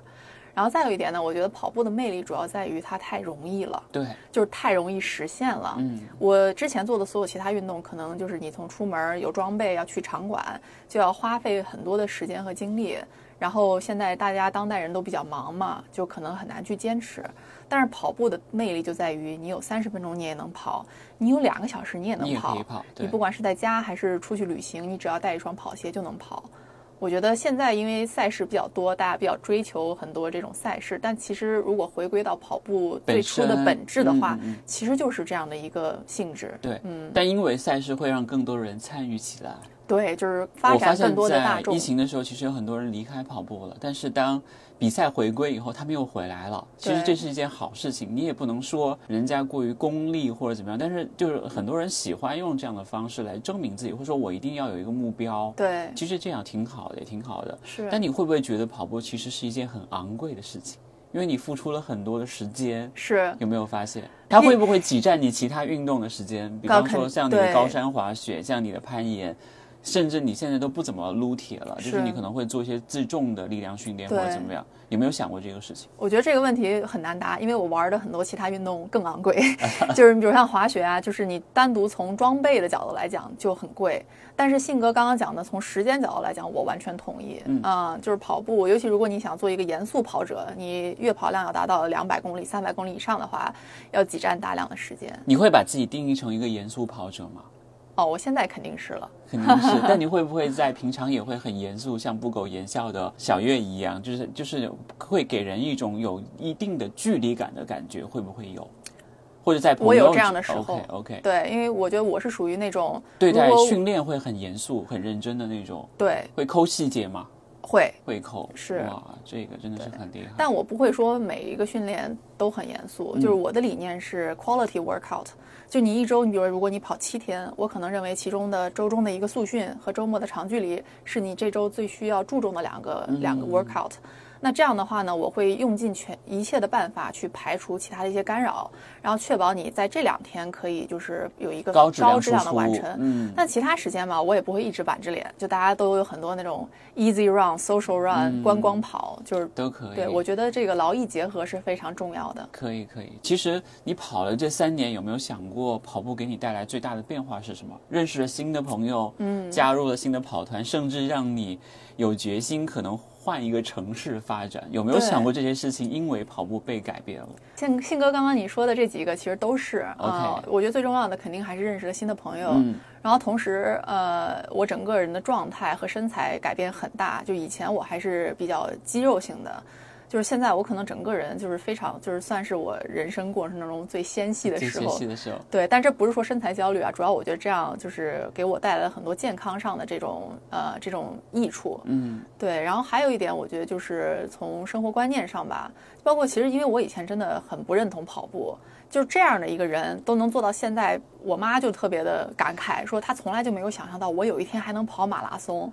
[0.55, 5.75] 然后再有一点呢，我觉得跑步的魅力主要在于它太容易了，对，就是太容易实现了。
[5.79, 12.99] 嗯，我之前做的所有其他运动，可能就是你从出门有装备要去场馆，就要花费很多的时间和精力。
[13.39, 17.25] 然后现在大家当代人都比较忙嘛，就可能很难去坚持。
[17.69, 20.87] 但是跑步的魅力就在于，你有三十分钟你也能跑，
[21.19, 22.53] 你有两个小时你也能跑。
[22.55, 26.45] 可以跑，你不管是在家还是出去旅行，你只要带一双跑鞋就能跑。
[27.03, 36.57] 我觉得现在因为赛事比较多，大家比较追求很多这种赛事，但其实如果回归到跑步最初的本质的话，其实就是这样的一个性质。
[36.63, 39.53] 对，嗯，但因为赛事会让更多人参与起来。
[39.85, 41.79] 对，就是发展更多的大众疫。
[41.79, 44.41] 情的时候，其实有很多人离开跑步了，但是当
[44.83, 46.67] 比赛回归以后，他们又回来了。
[46.77, 55.55] 其实这是一件好事情，你也不能说人家过于功利或者怎么样，但是就是很多人喜欢用这样的方式来证明自己，或者说我一定要有一个目标。
[55.57, 57.57] 对，其实这样挺好的，也挺好的。
[57.63, 57.89] 是。
[57.93, 60.81] 但你会不会觉得跑步其实是一件很昂贵的事情？
[61.13, 64.03] 因为你付出了很多的时间，是有没有发现？
[64.29, 66.53] 它会不会挤占你其他运动的时间？
[66.59, 69.37] 比方说像你的高山滑雪，像你的攀岩，
[69.83, 74.65] 甚至你现在都不怎么撸铁了，就是是你可能会做一些自重的力量训练或者怎么样？
[74.89, 75.89] 有没有想过这个事情？
[75.97, 79.35] 我觉得这个问题很难答，因为我玩的很多其他运动更昂贵，
[79.97, 84.05] 就是比如像滑雪啊，就是你单独从装备的角度来讲就很贵。
[84.35, 87.43] 但是信哥刚刚讲的，从时间角度来讲，我完全同意。
[87.47, 93.55] 嗯、就是跑步，尤其如果你想做一个严肃跑者，你月跑量要达到两百公里、三百公里以上的话，
[93.91, 95.13] 要挤占大量的时间。
[95.25, 97.43] 你会把自己定义成一个严肃跑者吗？
[98.03, 99.11] 哦，我现在肯定是了。
[99.31, 108.69] 肯定是，但你会不会在平常也会很严肃，像不苟言笑的小月一样，就是就是会给人一种有一定的距离感的感觉，会不会有？
[109.45, 117.27] 或者在朋友我有这样的时候 OK OK，对，因为我觉得我是属于那种对待训练会很严肃、很认真的那种，对会抠细节吗？
[117.63, 120.33] 会，会扣，是哇，这个真的是很厉害。
[120.37, 125.29] 但我不会说每一个训练都很严肃，就是我的理念是 quality workout。
[125.69, 133.93] 就你一周，你比如如果你跑七天，我可能认为其中的周中的一个速训和周末的长距离是你这周最需要注重的两个、两个 workout。
[134.45, 138.69] 那这样的话呢，我会用尽全一切的办法去排除其他的一些干扰，
[139.01, 142.85] 然后确保你在这两天可以就是有一个高质量的完成。
[142.99, 149.95] 嗯那其他时间嘛，我也不会一直板着脸，就大家都有很多那种 easy run、social run、观光跑，就是都可以。
[149.95, 152.49] 对，我觉得这个劳逸结合是非常重要的。
[152.51, 153.13] 可以可以。
[153.23, 157.79] 其实你跑了这三年，有没有想过跑步给你带来最大的变化是什么？
[157.89, 161.61] 认识了新的朋友，嗯，加入了新的跑团，甚至让你
[161.97, 164.65] 有决心可能换一个城市发展。
[164.73, 167.29] 有没有想过这些事情因为跑步被改变了？
[167.55, 177.23] 像信哥刚刚你说的这几个其实都是啊、OK 我觉得最重要的肯定还是认识了新的朋友，嗯然后同时呃，我整个人的状态和身材改变很大。
[177.25, 179.63] 就以前我还是比较肌肉型的。
[180.13, 184.99] 就是现在，我可能整个人就是非常，就是算是我人生过程当中最纤细的时候。
[185.17, 191.81] 时候，对，但这不是说身材焦虑啊，主要我觉得这样就是给我带来了很多健康上的这种呃这种益处。
[191.85, 195.73] 嗯，对，然后还有一点，我觉得就是从生活观念上吧，
[196.03, 198.55] 包括其实因为我以前真的很不认同跑步，
[198.91, 205.73] 就是这样的一个人都能做到现在，我妈就特别的感慨，说她从来就没有想象到我有一天还能跑马拉松。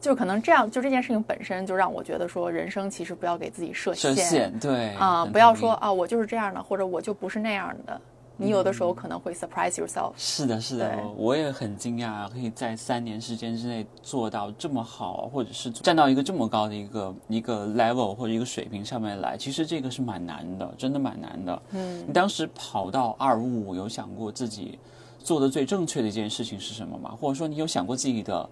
[0.00, 8.00] 就可能这样，就这件事情本身就让我觉得说，人生其实不要给自己设设限对啊、很不要说啊，我就是这样的，或者我就不是那样的。
[8.42, 10.12] 你有的时候可能会 surprise yourself。
[10.16, 19.36] 是的，是的，我也很惊讶，可以在三年时间之内做到这么好，或者是站到一个这么高的一个一个 level 或者一个水平上面来。
[19.36, 21.62] 其实这个是蛮难的，真的蛮难的。
[21.72, 24.78] 嗯你当时跑到二五五，有想过自己
[25.18, 27.14] 做的最正确的一件事情是什么吗？
[27.20, 28.48] 或者说你有想过自己的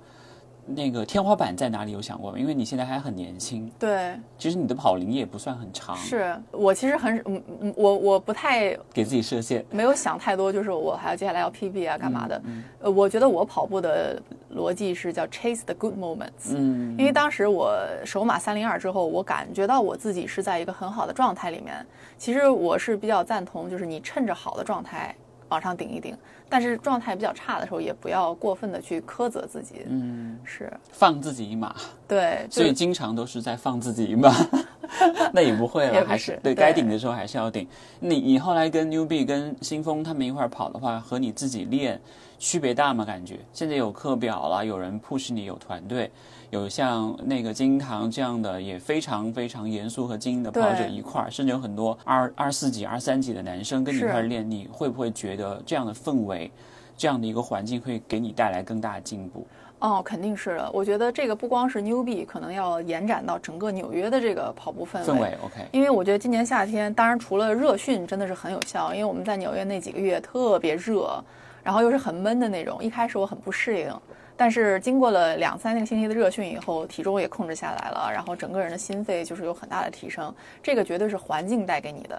[0.74, 1.92] 那个天花板在哪里？
[1.92, 2.38] 有想过吗？
[2.38, 9.64] 因为你现在还很年轻，对，其实你的跑龄也不算很长，是我其实很嗯嗯，我我不太给自己设限。
[9.70, 12.42] 没有想太多，就是我还要接下来要 PB 啊，干嘛嗯的？
[12.82, 14.20] 呃，我觉得我跑步的
[14.54, 16.54] 逻辑是叫 chase the good moments。
[16.54, 21.74] 嗯，因为当时我首马三零二之后，我感觉到我自己是在一个很好的状态里面。
[22.18, 25.14] 其实我是比较赞同，就是你趁着好的状态
[25.48, 26.16] 往上顶一顶，
[26.48, 29.82] 但是状态比较差的时候，也不要过分的去苛责自己。
[29.88, 31.74] 嗯，是放自己一马。
[32.06, 34.32] 对，所以经常都是在放自己一马，
[35.32, 37.66] 那也不会了， 还是是对该顶的时候还是要顶。
[38.00, 42.00] 你你后来跟 Newbie 跟新风他们一块儿跑的话，和你自己练
[42.38, 43.04] 区别大吗？
[43.04, 46.10] 感觉现在有课表了，有人 push 你，有团队，
[46.50, 56.50] 有像那个金堂这样的也非常非常严肃和精英的跑者一块儿，甚至有很多二二四级、二三级的男生跟你一块儿练，你会不会觉得这样的氛围？
[56.96, 59.46] 这样的一个环境会给你带来更大的进步。
[59.78, 60.68] 哦，肯定是的。
[60.72, 65.04] 我觉得这个不光是 Newbie，可能要延展到整个纽约的这个跑步氛围。
[65.04, 71.22] 氛围 OK，因为我觉得今年夏天，当然除了热训真的是很有效，因为我们在纽约那几个月特别热，
[71.62, 73.92] 然后又是很闷的那种，一开始我很不适应。
[74.38, 82.16] 但是经过了两三个星期的热训以后，体重也控制下来了，然后整个人的心肺就是有很大的提升，这个绝对是环境带给你的。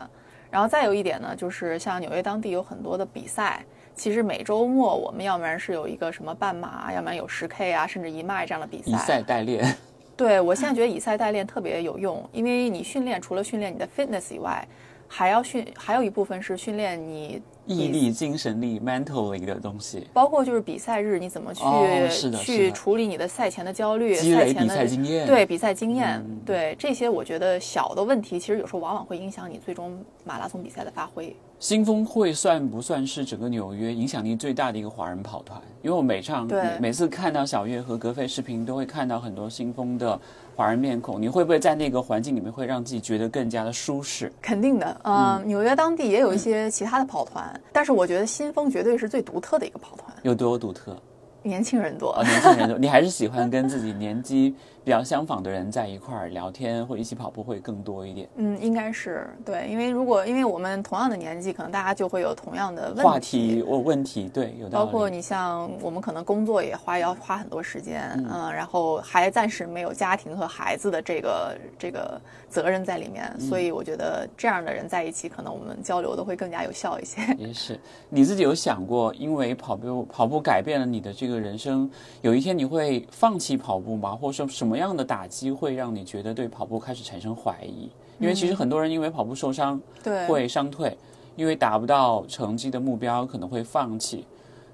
[0.52, 3.64] 然后再有一点呢，就是像纽约当地有很多的比赛，
[3.96, 8.92] 其实每周末我们要不然是有一个什么半马，要不然有十 K 啊，甚至一迈这样的比赛。
[8.92, 9.74] 以赛代练。
[10.18, 14.68] 对我现在觉得以赛代练特别有用，因为你训练除了训练你的 fitness 以外，
[15.12, 25.28] 还要训还有一部分是训练你毅力、精神力、mentally 的东西，包括就是比赛日你怎么去、去处理你的赛前的焦虑，积累比赛前的赛经验。
[25.28, 31.36] 对比赛经验，嗯对这些我觉得小的问题，其实有时候往往会影响你最终马拉松比赛的发挥。
[31.60, 35.62] 新峰会算不算是整个纽约影响力最大的一个华人跑团？
[35.82, 40.20] 因为我每场对每每次看到小月和格菲视频，都会看到很多新峰的
[40.60, 41.22] 华人面孔。
[41.22, 44.30] 你会不会在那个环境里面会让自己觉得更加的舒适？
[44.42, 50.94] 肯定的，嗯，纽约当地也有一些其他的跑团，但是我觉得新风绝对是最独特的一个跑团，有多独特？
[51.44, 52.24] 年轻人多哦，。
[52.26, 58.28] 年轻人多，你还是喜欢跟自己年纪比较相仿的人在一块儿聊天或一起跑步会更多一点。
[58.36, 64.86] 嗯，应该是对，因为如果因为我们同样的年纪，可能大家就会有同样的问话题或问题，对，有道理。
[64.86, 68.02] 包括你像我们可能工作也花要花很多时间，
[68.32, 77.22] 嗯、然后还暂时没有家庭和孩子的这个这个责任在里面，嗯所以我觉得这样的人在一起，可能我们交流的会更加有效一些。
[77.38, 77.80] 也是，
[78.10, 81.90] 你自己有想过，因为跑步跑步改变了你的这个人生，
[82.22, 84.16] 有一天你会放弃跑步吗？
[84.16, 87.90] 或者说什么样的打击会让你觉得对跑步开始产生怀疑？
[88.20, 90.98] 因为其实很多人因为跑步受伤对，会伤退，
[91.36, 94.26] 因为达不到成绩的目标可能会放弃，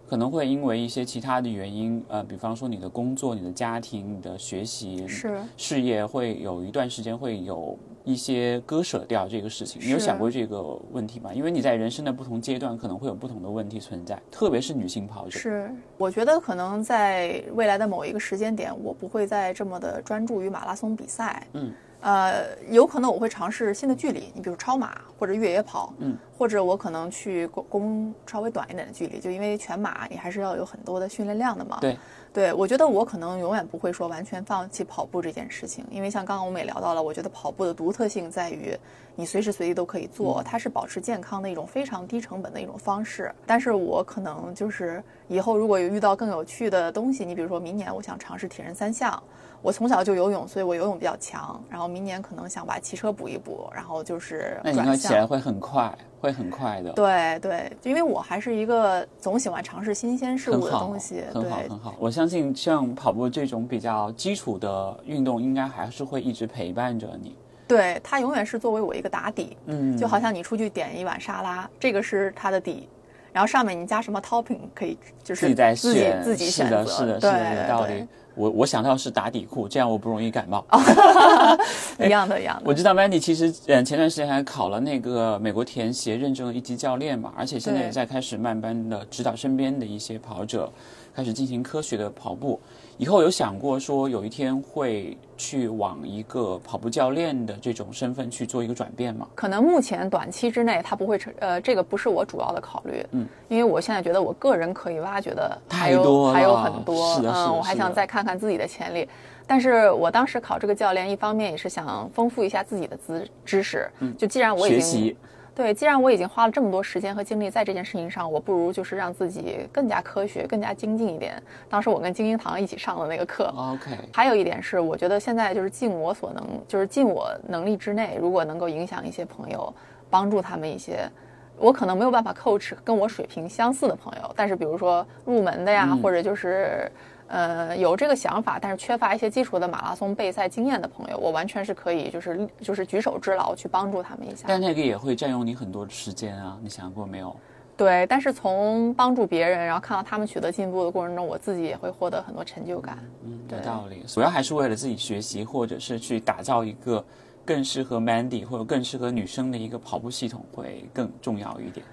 [0.07, 9.81] 可能会因为一些其他的原因，呃，比方说你的工作、你的家庭、你的学习、是事业会有一段时间会有一些割舍掉这个事情。
[9.81, 11.33] 你有想过这个问题吗？
[11.33, 15.39] 因为你在人生的不同阶段可能会有不同的问题存在，特别是女性跑者。
[15.39, 21.47] 是，我觉得可能在未来的某一个时间点，我不会再这么的专注于马拉松比赛。
[21.53, 21.73] 嗯，
[22.05, 31.79] 呃，有可能我会尝试新的距离，你比如超马或者越野跑，嗯，或者我可能去攻攻稍微短一点的距离，就因为全马你还是要有很多的训练量的嘛。
[31.81, 31.97] 对，
[32.35, 38.77] 对，我觉得我可能永远不会说完全放弃跑步这件事情，因为像刚刚我们也聊到了，我觉得跑步的独特性在于
[39.15, 43.33] 你随时随地都可以做，它是保持健康的一种非常低成本的一种方式。
[43.45, 49.23] 但是我可能就是以后如果有遇到更有趣的东西，你比如说明年我想尝试铁人三项，
[49.61, 54.97] 我从小就游泳，所以我游泳比较强，然后明年可能想把骑车补一补，然后就是那你应该转。
[54.97, 56.91] 起来会很快，会很快的。
[56.91, 61.95] 对对，因为我还是一个总喜欢尝试新鲜事物的，东西，很好，对很好。
[61.97, 67.35] 我相信像跑步这种比较基础的运动，应该还是会一直陪伴着你。
[67.67, 72.87] 对，它永远是作为我一个打底，嗯，就好像你出去点一碗沙拉，这个是它的底，
[73.33, 78.05] 然后上面你加什么 topping 可以就是自己在自己选，自己选择，是的，是的，是的，有道理。
[78.35, 80.63] 我我想到是打底裤，这样我不容易感冒。
[82.05, 82.63] 一样的，一样的。
[82.65, 90.69] 我知道 Mandy 其实嗯前段时间还考了那个美国田协认证的一级教练嘛，而且现在也在开始慢慢的指导身边的一些跑者，
[91.15, 92.59] 开始进行科学的跑步。
[92.97, 99.27] 以后有想过说有一天会去往一个跑步教练的这种身份去做一个转变吗？
[99.35, 106.33] 可能目前短期之内他不会成，呃，这个不是我主要的考虑，嗯，因为我现在觉得我个人可以挖掘的还有太多了。
[106.33, 109.07] 还有很多，嗯，我还想再看看自己的潜力。
[109.47, 115.15] 但是我当时考这个教练，一方面也是想丰富一下自己的知知识，就既然我已经
[115.55, 121.41] 对，既然我已经花了这么多时间和精力在这件事情上，我不如就是让自己更加科学、更加精进一点。
[121.69, 123.53] 当时我跟精英堂一起上的那个课。
[123.55, 129.73] OK，还有一点是，我觉得现在就是尽我所能，就是尽我能力之内，如果能够影响一些朋友，
[130.09, 131.09] 帮助他们一些，
[131.57, 136.91] 我可能没有办法 coach 跟我水平相似的朋友，但是比如说入门的呀，嗯或者就是。
[137.27, 144.45] 呃，有这个想法，但是缺乏一些基础的马拉松备赛经验的朋友，我完全是可以，就是就是举手之劳去帮助他们一下。
[144.47, 147.35] 但那个也会占用你很多时间啊，你想过没有？
[147.77, 152.99] 对，但是从帮助别人，然后看到他们取得进步的过程中，我自己也会获得很多成就感。
[153.23, 154.03] 嗯，对有道理。
[154.07, 157.03] 主要还是为了自己学习，或者是去打造一个
[157.43, 161.85] 更适合 Mandy 或者更适合女生的一个跑步系统，会更重要一点。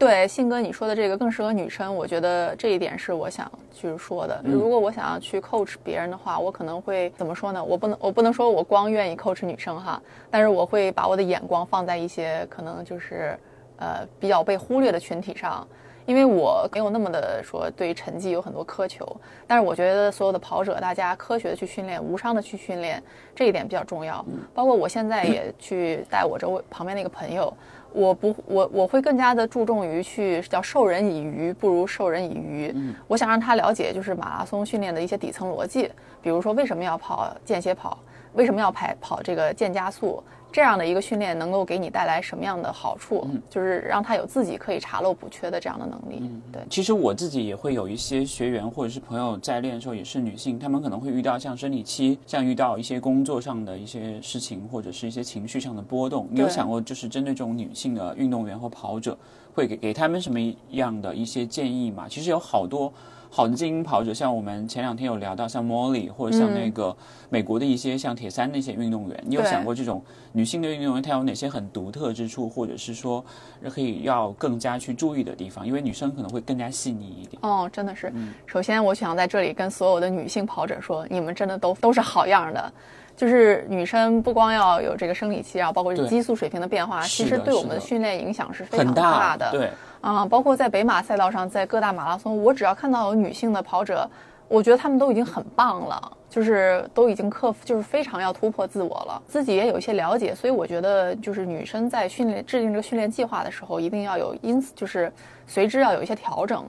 [0.00, 4.40] 对，信哥你说的这个更适合女生，我觉得这一点是我想去说的。
[4.42, 7.62] 如果我想要去 coach 别人的话，我可能会怎么说呢？
[7.62, 13.38] 我不能，我不能说我光愿意 coach 女生哈，但是我会把我的眼光放在一些可能就是
[13.76, 15.68] 呃比较被忽略的群体上。
[16.06, 19.06] 因为我没有那么的说对成绩有很多苛求，
[19.46, 23.00] 但是我觉得所有的跑者，大家科学的去训练，无伤的去训练，
[23.32, 24.24] 这一点比较重要。
[24.52, 27.52] 包括我现在也去带我周围旁边那个朋友，
[27.92, 32.74] 我不我我会更加的注重于去叫授人以鱼不如授人以渔。
[33.06, 35.90] 我想让他了解就是马拉松训练的一些底层逻辑，
[36.22, 37.98] 比如说为什么要跑间歇跑。
[38.34, 40.22] 为什么要跑跑这个渐加速？
[40.52, 43.24] 这样的一个训练能够给你带来什么样的好处？
[43.48, 46.18] 就是让他有自己可以查漏补缺的这样的能力。
[46.22, 56.26] 嗯对，其实我自己也会有一些学员或者是朋友在练的时候也是女性，她们可能会遇到像生理期，像遇到一些工作上的一些事情，或者是一些情绪上的波动。
[56.32, 59.16] 你有想过，就是针对这种女性的运动员或跑者，
[59.54, 62.08] 会给给他们什么样的一些建议吗？
[62.10, 62.92] 其实有好多。
[63.32, 66.94] 好的精英跑者，像我们前两天有聊到，像 Molly 或者像那个
[67.28, 70.02] 美国的一些像铁三那些运动员，你有想过这种
[70.32, 73.24] 女性的运动员她有哪些很独特之处，或者是说
[73.72, 75.64] 可以要更加去注意的地方？
[75.64, 77.38] 因为女生可能会更加细腻一点。
[77.42, 78.12] 哦，真的是。
[78.46, 82.72] 首先，我想在这里跟所有的女性跑者说，你们真的都都是好样的。
[83.16, 89.50] 就是女生不光要有这个生理期啊，包括激素水平的变化，其实对我们的训练影响是非常大的。
[89.52, 89.70] 对。
[90.00, 94.08] 啊，包括在北马赛道上，在各大马拉松，我只要看到有女性的跑者，
[94.48, 99.22] 我觉得她们都已经很棒了，就是都已经克服，就是非常要突破自我了。
[99.26, 105.12] 自己也有一些了解，所以我觉得就是女生在训练制定这个训练计划的时候，一定要有因此就是
[105.46, 106.64] 随之要有一些调整，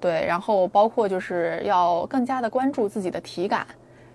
[0.00, 3.64] 对，然后包括就是要更加的关注自己的体感，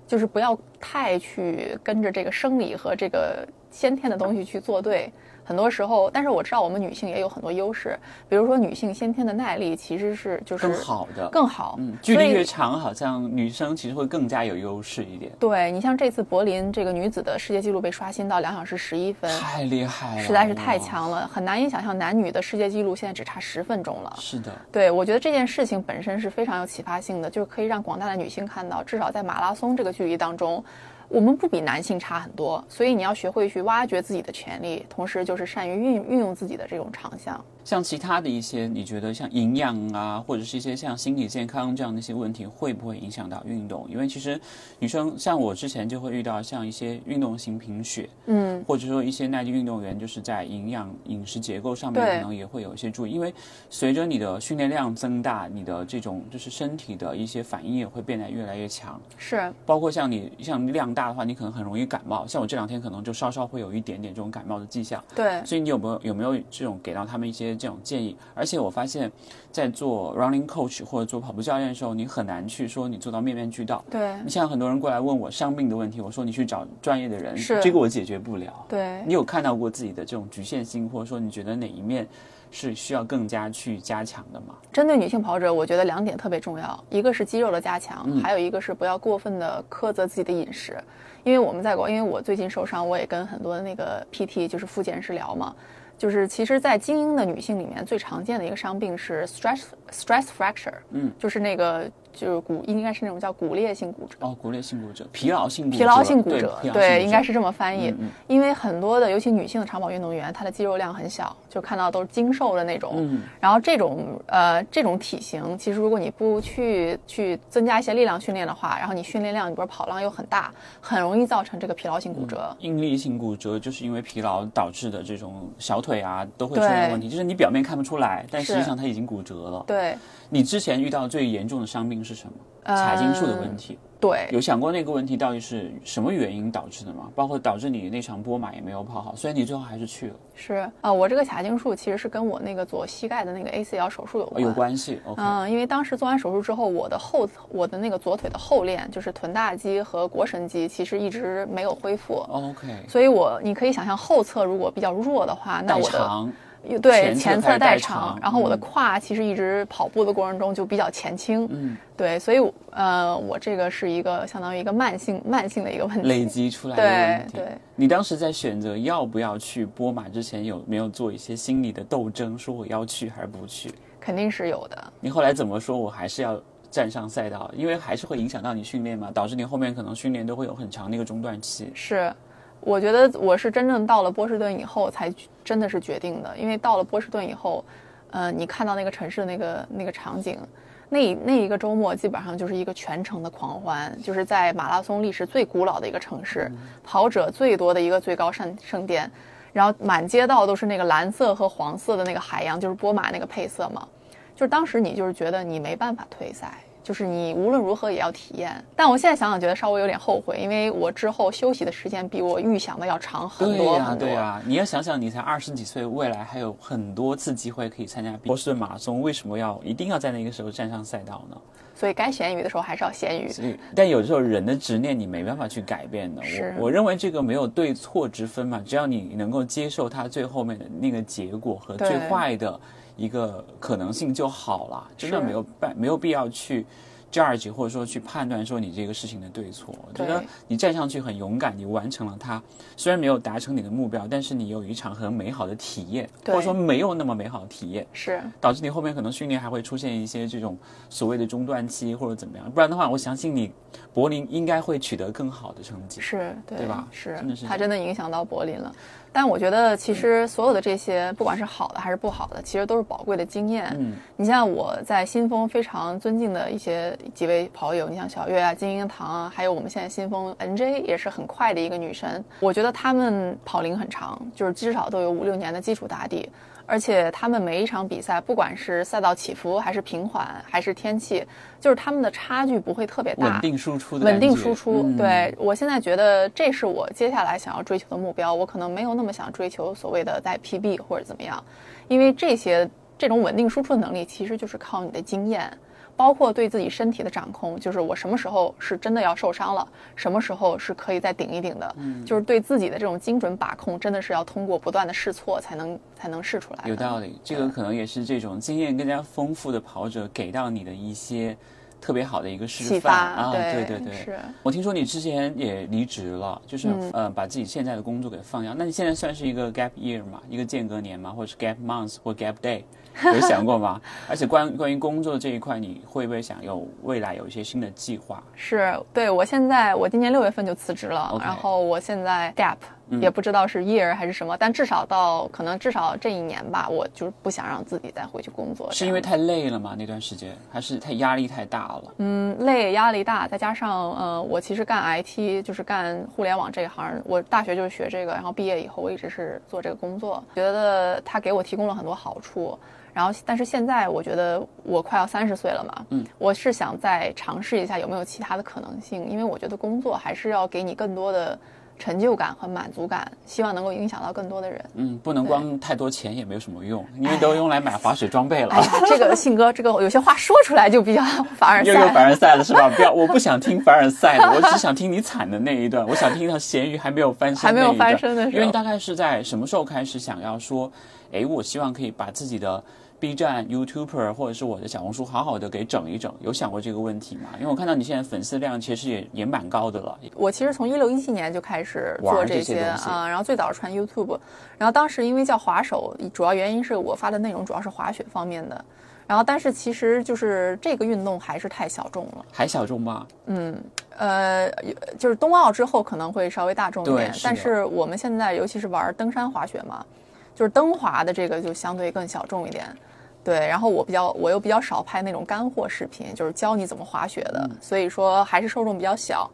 [0.05, 5.09] 就是不要太去跟着这个生理和这个先天的东西去作对。
[5.47, 11.75] 很多时候，但是我知道我们女性也有很多优势，比如说女性先天的耐力其实是就是更好的，更好。
[11.79, 15.31] 嗯，距离越长，好像女生其实会更加有优势一点。
[15.39, 24.13] 对你像这次柏林这个女子的世界纪录被刷新到两小时十一分，太厉害了，实在是太强了，很难以想象男女的世界纪录现在只差十分钟了。
[24.17, 30.61] 是的，对我觉得这件事情本身是非常有启发性的，就是可以让广大的女性看到，至少在马拉松这个距离当中。
[31.09, 37.43] 我们不比男性差很多，所以你要学会去挖掘自己的潜力，同时就是善于运运用自己的这种长项。
[37.67, 43.85] 像其他的一些，你觉得像营养啊，或者是一些像心理健康这样的一些问题，会不会影响到运动？
[43.91, 44.39] 因为其实
[44.79, 53.11] 女生像我之前就会遇到像一些运动型贫血，嗯，或者说一些耐力运动员，就是在营养饮食结构上面可能也会有一些注意。
[53.11, 53.33] 因为
[53.69, 58.97] 随着你的训练量增大，你的这种就是身体的一些反应也会变得越来越强。
[59.17, 62.25] 是，包括像你像量大的话，你可能很容易感冒。
[62.25, 65.03] 像我这两天可能就稍稍会有一点点这种感冒的迹象。
[65.13, 67.56] 对，所以你有没有有没有这种给到他们一些？
[67.57, 69.11] 这种建议，而且我发现，
[69.51, 73.83] 在做 running coach 或者做跑步教练的时候，你很难去说你做到面面俱到。
[73.89, 78.53] 对你像很多人过来问我伤病的问题，我说你去找专业的人，是这个我解决不了。
[78.69, 82.07] 对你有看到过自己的这种局限性，或者说你觉得哪一面
[82.51, 84.55] 是需要更加去加强的吗？
[84.71, 90.77] 针对女性跑者，我觉得两点特别重要，一个是肌肉的加强，还有一个是不要过分的苛责自己的饮食，
[91.23, 95.53] 因为我们在国，因为我最近受伤，我也跟很多的那个 PT 就是复健师聊嘛。
[95.97, 101.89] 就是其实，在精英的女性里面，最常见的一个伤病是 stress stress fracture，嗯，就是那个。
[102.17, 107.93] 就是骨应该是那种叫骨裂性骨折哦，骨裂性骨折，疲劳性疲劳性骨折，对，应该是这么翻译。
[108.27, 112.95] 因为很多的，尤其女性的长跑运动员，她的肌肉量很小，就看到都是精瘦的那种。
[112.97, 120.51] 嗯，然后这种呃这种体型，其实如果你不去去增加一些力量训练的话，然后你训练量，你不是跑量又很大，
[120.81, 122.55] 很容易造成这个疲劳性骨折。
[122.59, 129.63] 应力性骨折就是因为疲劳导致的这种小腿啊都会出现问题，就是你表面看不出来，但实际上它已经骨折了。
[129.67, 129.95] 对。
[130.29, 132.33] 你之前遇到最严重的伤病是什么？
[132.75, 133.77] 财经术的问题。
[133.99, 137.09] 对，有想过那个问题到底是什么原因导致的吗？
[137.15, 140.15] 包括导致你那场波马也没有跑好，虽然你最后还是去了。
[140.35, 144.43] 是啊，我这个钾金术其实是跟我那个左膝盖的那个 ACL 手术有关。
[144.43, 145.01] 有关系。
[145.15, 152.23] 嗯，因为当时做完手术之后，我的后我的那个左腿的后链，就是臀大肌和腘绳肌，其实一直没有恢复。
[152.29, 152.67] OK。
[152.87, 156.29] 所以我你可以想象后侧如果比较弱的话，那我的。
[156.79, 162.39] 对前侧代偿，然后我的胯其实一直跑步的过程中就比较前倾，嗯，对，所以
[162.71, 167.37] 呃，我这个是一个相当于一个慢性慢性的一个问题累积出来的问题。
[167.37, 173.71] 对，你当时在选择要不要去波马之前，有没有做一些心理的斗争，说我要去还是不去？
[173.99, 174.93] 肯定是有的。
[174.99, 175.77] 你后来怎么说？
[175.77, 176.41] 我还是要
[176.71, 181.71] 站上赛道，因为还是会影响到你训练嘛，导致你后面可能训练都会有很长的一个中断期。
[181.73, 182.13] 是。
[182.59, 185.13] 我觉得我是真正到了波士顿以后才
[185.47, 187.63] 真的是决定的，因为到了波士顿以后，
[188.11, 190.37] 呃，你看到那个城市的那个那个场景，
[190.89, 196.51] 那那一个周末基本上就是一个全城的狂欢，就是在马拉松历史最古老的一个城市，
[196.83, 199.09] 跑者最多的一个最高圣圣殿，
[199.53, 203.87] 然后满街道都是那个蓝色和黄色的那个海洋，就是波马那个配色嘛，
[204.35, 206.57] 就是当时你就是觉得你没办法退赛。
[206.87, 208.63] 就是你无论如何也要体验。
[208.73, 214.07] 但我现在想想，觉得稍微有点后悔，因为我之后休息的时间比我预想的要长很多很多。
[214.07, 221.35] 对呀、你要想想，你才二十几岁，未来还有很多次机会可以参加波士顿马拉松，为什么要一定要在那个时候站上赛道呢？
[221.75, 223.59] 所以该咸鱼的时候还是要咸鱼。
[223.75, 226.23] 但有时候人的执念你没办法去改变的。
[226.23, 232.59] 是我我认为这个没有对错之分嘛，只要你能够接受它最后面的那个结果和最坏的
[232.97, 236.65] 一个可能性就好了，真的没有办没有必要去
[237.09, 239.73] judge 或者说去判断说你这个事情的对错。
[239.87, 242.41] 我觉得你站上去很勇敢，你完成了它，
[242.75, 247.87] 虽然没有达成你的目标，但是你有一场很美好的体验，或者说没有那么美好的体验。
[247.93, 250.57] 是导致你后面可能训练还会出现一些这种
[250.89, 253.51] 所谓的中断期或者怎么样，不然的话，我相信你
[253.93, 256.01] 柏林应该会取得更好的成绩。
[256.01, 258.75] 是，对对吧是真的是，这它真的影响到柏林了。
[259.11, 263.65] 但我觉得，其实所有的这些，不管是好的还是不好的，其实都是宝贵的经验。
[263.79, 272.23] 嗯，你像我在新风非常尊敬的一些几位跑友，你像小月啊、金英堂啊，还有我们现在新风 NJ 也是很快的一个女神。
[272.39, 276.29] 我觉得她们跑龄很长，就是至少都有五六年的基础打底，
[276.67, 281.25] 而且他们每一场比赛，不管是赛道起伏还是平缓还是天气，
[281.61, 284.83] 就是他们的差距不会特别大，稳定输出的稳定输出。
[284.83, 288.33] 嗯对我现在觉得这是我接下来想要追求的目标。
[288.33, 291.43] 我可能没有那么想追求所谓的带 PB 或者怎么样，
[291.87, 295.49] 因为这些这种稳定输出的能力其实就是靠你的经验。
[295.97, 306.63] 包括对自己身体的掌控，就是我什么时候是真的要受伤了，什么时候是可以再顶一顶的，嗯就是对自己的这种精准把控，真的是要通过不断的试错才能才能试出来。
[306.69, 311.35] 有道理，这个可能也是这种经验更加丰富的跑者给到你的一些
[311.81, 313.31] 特别好的一个示范，啊！
[313.31, 314.19] 对对对，是。
[314.43, 318.53] 我听说你之前也离职了，就是、嗯呃把自己现在的工作给放掉。
[318.55, 322.63] 那你现在算是一个 gap year 嘛，一个间隔年嘛，或者是 gap month 或 gap day，
[323.13, 323.79] 有想过吗？
[324.09, 328.21] 而且关关于工作这一块，你会不会想有未来有一些新的计划？
[328.35, 332.57] 是对我现在，我今年六月份就辞职了然后我现在 gap、
[333.01, 339.75] 也不知道是 year 还是什么，但至少到可能至少这一年吧，我就是不想让自己再回去工作，是因为太累了吗？
[339.77, 341.83] 那段时间还是太压力太大了？
[341.97, 352.57] 嗯累压力大，再加上呃我其实干 IT 就是干互联网这一行，我大学就是学这个，然后毕业以后我一直是做这个工作，觉得它给我提供了很多好处。
[352.97, 361.37] 然后，但是现在我觉得我快要三十岁了嘛，嗯，我是想再尝试一下有没有其他的可能性，因为我觉得工作还是要给你更多的
[361.77, 364.65] 成就感和满足感，希望能够影响到更多的人。
[364.73, 368.49] 嗯，不能光太多钱也没有什么用，因为都用来买滑雪装备了。
[368.55, 371.03] 哎呀，这个信哥，这个有些话说出来就比较
[371.35, 371.71] 凡尔赛。
[371.71, 372.67] 又有凡尔赛了是吧？
[372.75, 375.87] 不要，我不想听凡尔赛的，我只想听你惨的那一段。
[375.87, 380.71] 我想听到咸鱼还没有翻身，还没有翻身的时候因为你大概是在什么时候开始想要说，
[381.13, 382.61] 哎，我希望可以把自己的
[382.99, 387.29] B 站、YouTuber 或者是我的小红书好好的给整一整，有想过这个问题吗？
[387.37, 389.97] 因为我看到你现在粉丝量其实也也蛮高的了。
[390.15, 394.17] 我其实从一六一七年就开始做这些啊、然后最早是传 YouTube，
[394.57, 398.65] 然后当时因为叫滑手，主要原因是我发的内容主要是滑雪方面的，
[399.05, 403.05] 然后但是其实就是这个运动还是太小众了，还小众吗？
[403.27, 403.55] 嗯
[403.97, 404.51] 呃，
[404.97, 409.85] 就是冬奥之后可能会稍微大众一点，但是我们现在尤其是玩登山滑雪嘛，
[410.37, 412.63] 就是登华的这个就相对更小众一点。
[413.23, 419.27] 对，然后我比较我又比较少拍那种干货视频，就是教你怎么滑雪的，所以说还是受众比较小。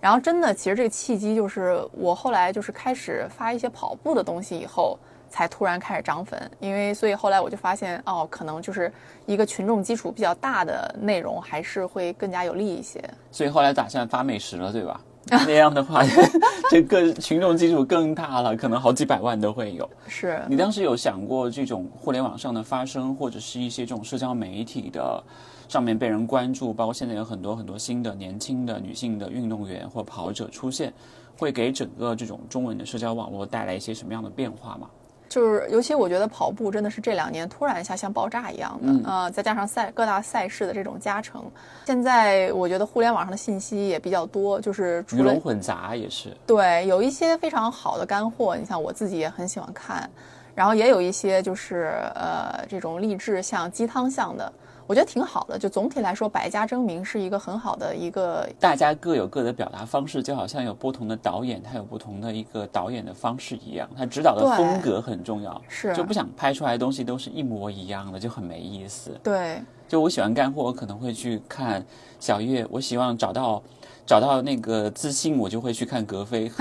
[0.00, 4.98] 然后真的，其实这个契机就是我后来就是开始发一些跑步的东西以后，
[5.30, 6.38] 才突然开始涨粉。
[6.58, 8.92] 因为所以后来我就发现，哦，可能就是
[9.26, 13.02] 一个群众基础比较大的内容，还是会更加有利一些。
[13.30, 15.00] 所以后来打算发美食了，对吧？
[15.46, 16.02] 那样的话，
[16.70, 19.88] 这个群众基础更大了，可能好几百万都会有。
[20.06, 25.22] 是，你当时有想过这种互联网上的发生，或者是一些这种社交媒体的
[25.68, 30.92] 上面被人关注，包括现在有很多很多新的年轻的女性的运动员或跑者出现，
[31.36, 34.88] 会给整个这种中文的社交网络带来一些什么样的变化吗？
[35.28, 39.02] 就是尤其我觉得跑步真的是这两年突然一下像爆炸一样的，嗯。
[39.04, 41.44] 呃，再加上赛各大赛事的这种加成，
[41.86, 46.36] 现在我觉得互联网上的信息也比较多，就是鱼龙混杂也是。
[46.46, 50.08] 对有一些非常好的干货，你像我自己也很喜欢看，
[50.54, 54.52] 然后也有一些就是呃这种励志像鸡汤向的，
[54.88, 55.58] 我觉得挺好的。
[55.58, 69.10] 就总体来说，百家争鸣是一个很好的一个大家各有各的表达方式，就好像有不同的导演，他有不同的一个导演的方式一样，他指导的风格很重要，是就不想拍出来的东西都是一模一样的，就很没意思。
[69.22, 71.84] 对就我喜欢干货，我可能会去看
[72.20, 73.62] 小月，我希望找到
[74.06, 76.42] 找到那个自信，我就会去看格飞，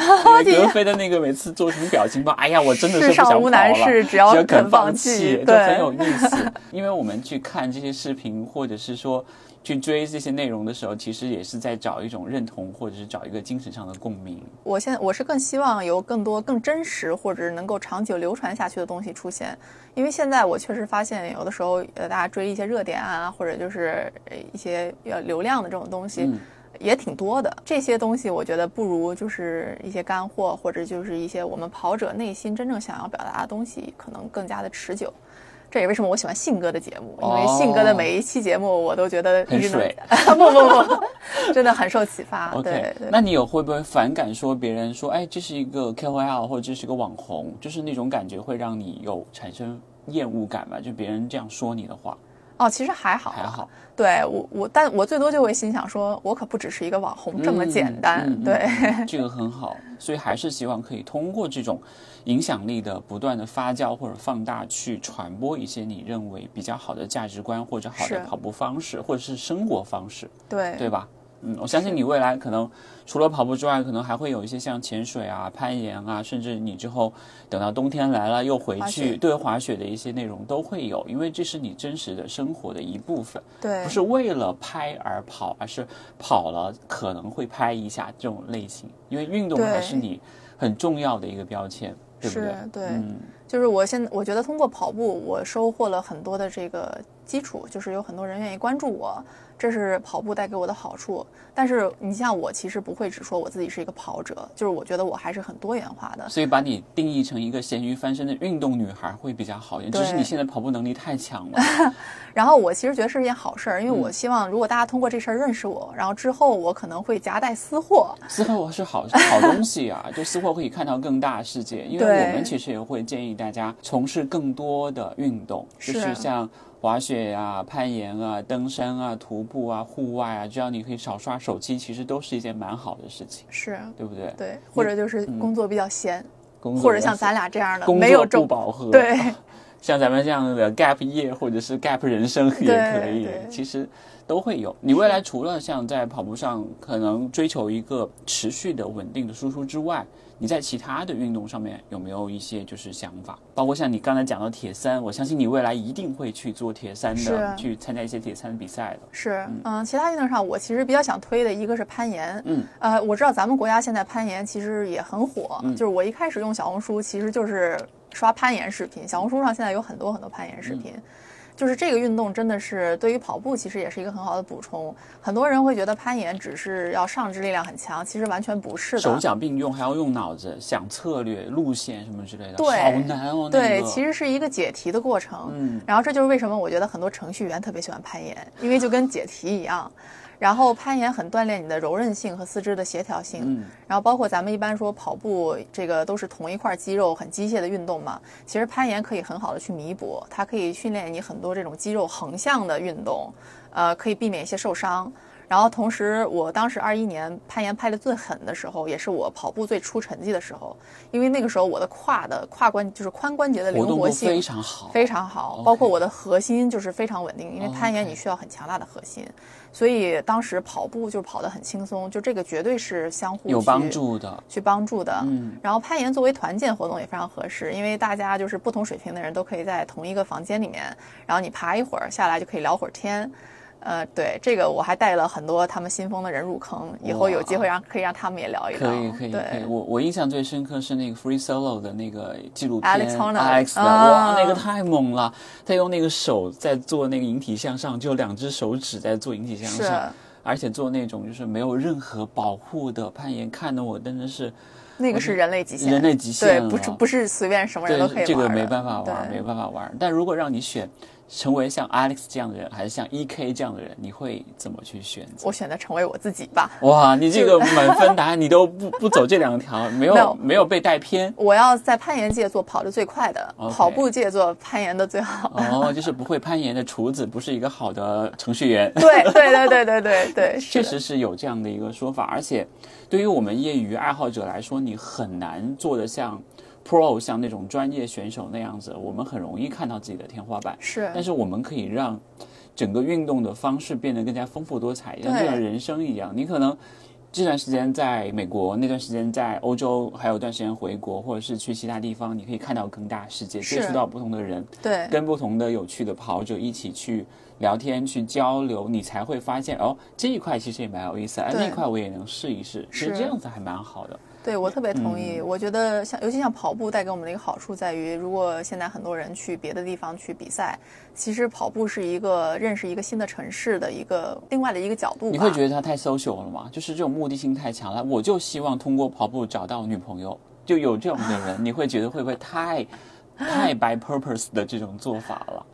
[0.45, 5.67] 因为格飞的那个每次做什么表情包，哎呀，我真的是不想跑了，难事只要肯肯放弃，弃就对。
[5.67, 6.51] 很有意思。
[6.71, 9.23] 因为我们去看这些视频，或者是说
[9.67, 14.41] 去追这些内容的时候，其实也是在找一种认同，或者是找一个精神上的共鸣。
[14.63, 19.57] 我现在我是更希望有更多更真实或者能够长久流传下去的东西出现，
[19.93, 24.09] 因为现在我确实发现有的时候呃大家追一些热点啊，或者就是
[24.53, 26.21] 一些要流量的这种东西。
[26.21, 26.39] 嗯
[26.79, 35.11] 也挺多的，这些东西我觉得不如就是一些干货，或者就是一些我们跑者内心真正想要表达的东西，可能更加的持久。
[35.69, 42.51] 这也为什么我喜欢信哥的节目，因为信哥的每一期节目我都觉得一直能 不不不，真的很受启发。
[42.51, 50.79] OK，那你有会不会反感说别人说，哎，这是一个 KOL 或者这是个网红，就是那种感觉会让你有产生厌恶感吧？
[50.79, 52.17] 就别人这样说你的话。
[52.57, 53.69] 哦，其实还好，还好。
[53.95, 58.35] 对我，我，但我最多就会心想说，我可不只是一个网红这么简单。
[58.43, 58.67] 对，
[59.05, 61.79] 这个很好，所以还是希望可以通过这种
[62.27, 70.29] 影响力的不断的发酵或者放大，去传播一些你认为比较好的价值观或者好的跑步方式或者是生活方式。
[70.49, 71.07] 对，对吧？
[71.41, 72.69] 嗯，我相信你未来可能
[73.05, 77.13] 除了跑步之外，可能还会有一些像潜水啊、攀岩啊，甚至你之后
[77.47, 83.41] 等到冬天来了又回去对滑雪的一些内容都会有，因为这是你真实的生活的一部分。
[83.61, 90.19] 对，不是为了拍而跑，而是跑了可能会拍一下这种类型，因为运动还是你
[90.57, 92.55] 很重要的一个标签，对不对？
[92.71, 93.15] 对，嗯，
[93.47, 99.23] 就是我现在我觉得通过跑步，我收获了很多的这个基础，就是有很多人愿意关注我。
[99.57, 106.29] 这是跑步带给我的好处，但是你像我，其实不会只说我自己是一个跑者，就是我觉得我还是很多元化的。
[106.29, 110.03] 所以把你定义成一个咸鱼翻身的运动女孩会比较好一点。
[110.03, 111.59] 只是你现在跑步能力太强了。
[112.33, 118.15] 然后我其实觉得是一件好事儿，因为我希望如果大家通过这事儿认识我，然后之后我可能会夹带私货。
[118.27, 121.83] 私货是好好东西啊，就私货可以看到更大世界。
[121.85, 126.47] 因为我们其实也会建议大家从事更多的运动，就是像。
[126.79, 133.79] 滑雪呀、攀岩啊、登山啊、徒步啊、户外啊，只要你可以少刷手机，其实都是一件蛮好的事情，是。
[133.97, 134.33] 对不对？
[134.37, 136.23] 对，或者就是工作比较闲，
[136.59, 139.17] 工或者像咱俩这样的工作不饱和，对，
[139.81, 143.89] 像咱们这样的 gap 夜或者是 gap 人生也可以，其实
[144.27, 144.75] 都会有。
[144.81, 150.05] 你未来除了像在跑步上可能追求一个持续的稳定的输出之外，
[150.37, 153.39] 你在其他的运动上面有没有一些就是想法？
[153.55, 159.07] 包括像你刚才讲到铁三，我相信你未来一定会去做铁三的，去参加一些铁三的比赛的。
[159.11, 162.39] 是，嗯，其他运动上我其实比较想推的一个是攀岩。
[162.45, 167.79] 嗯，呃，我知道咱们国家现在攀岩其实也很火，就是我一开始用小红书其实就是
[168.13, 170.93] 刷攀岩视频，小红书上现在有很多很多攀岩视频。
[171.57, 174.95] 就是这个运动真的是对于跑步其实也是一个很好的补充。
[175.19, 179.01] 很多人会觉得攀岩只是要上肢力量很强，其实完全不是的。
[179.01, 183.49] 手脚并用，还要用脑子想策略、路线什么之类的，对，好难哦。
[183.49, 185.49] 对，其实是一个解题的过程。
[185.51, 189.91] 嗯，然后这就是为什么我觉得很多程序员特别喜欢攀岩，因为就跟解题一样。
[190.39, 198.21] 然后攀岩很锻炼你的柔韧性和四肢的协调性，嗯，然后包括咱们一般说跑步，这个都是同一块肌肉很机械的运动嘛。
[198.45, 203.33] 其实攀岩可以很好的去弥补，它可以训练你很多这种肌肉横向的运动，
[203.71, 205.11] 呃，可以避免一些受伤。
[205.49, 210.75] 然后同时，我当时二一年攀岩拍的最狠的时候，也是我跑步最出成绩的时候，
[211.09, 219.25] 因为那个时候我的胯的胯关就是髋关节的灵活性非常好，非常好，包括我的核心就是非常稳定，因为攀岩你需要很强大的核心。
[219.71, 225.13] 所以当时跑步就跑得很轻松，就这个绝对是相互有帮助的，去帮助的。
[225.23, 230.85] 嗯，然后攀岩作为团建活动也非常合适，因为大家就是不同水平的人都可以在同一个房间里面，
[231.25, 233.29] 然后你爬一会儿下来就可以聊会儿天。
[233.87, 238.89] 呃，对这个我还带了很多他们新风的人入坑，以后有机会让可以让他们也聊一聊。
[238.89, 245.33] 可以可以可以，我我印象最深刻是那个 Free Solo 的那个纪录片，Alex 的，哇，那个太猛了！
[245.65, 250.11] 他用那个手在做那个引体向上，就两只手指在做引体向上，
[250.43, 254.51] 而且做那种就是没有任何保护的攀岩，看得我真的是。
[254.97, 259.95] 那个是人类极限，人类极限对，不是不是随便什么人都可以玩这个没办法玩，没办法玩。
[259.97, 260.89] 但如果让你选。
[261.29, 265.45] 成为像 Alex 这样的人，还是像 EK 这样的人，你会怎么去选择？
[265.45, 266.71] 我选择成为我自己吧。
[266.81, 271.33] 哇，你这个满分答案，你都不不走这两条，没有没有被带偏。
[271.35, 275.51] 我要在攀岩界做跑得最快的，跑步界做攀岩的最好。
[275.55, 278.91] 哦，就是不会攀岩的厨子不是一个好的程序员。
[278.95, 282.23] 对对对对对对对， 确实是有这样的一个说法。
[282.31, 282.65] 而且，
[283.09, 286.41] 对于我们业余爱好者来说，你很难做得像。
[286.87, 290.77] Pro 像那种专业选手那样子，我们很容易看到自己的天花板。
[290.79, 292.17] 是，但是我们可以让
[292.73, 296.31] 整个运动的方式变得更加丰富多彩，像这样人生一样。
[296.33, 296.75] 你可能
[297.29, 307.25] 这段时间在美国，那段时间在欧洲，还有段时间回国，或者是去其他地方，你可以看到更大世界，接触到不同的人，对，跟不同的有趣的跑者一起去
[307.59, 314.17] 聊天、去交流，你才会发现哦，这一块其实也蛮有意思，哎，那块我也能试一试，其实这样子还蛮好的。
[314.47, 315.41] 对，我特别同意。
[315.41, 320.79] 我觉得像，尤其像跑步带给我们的一个好处在于，如果现在很多人去别的地方去比赛，
[321.13, 325.29] 其实跑步是一个认识一个新的城市的一个另外的一个角度。
[325.29, 326.69] 你会觉得它太 social 了吗？
[326.71, 328.01] 就是这种目的性太强了。
[328.01, 332.87] 我就希望通过跑步找到女朋友，就有这种的人，你会觉得会不会太
[333.37, 335.65] 太 by purpose 的这种做法了？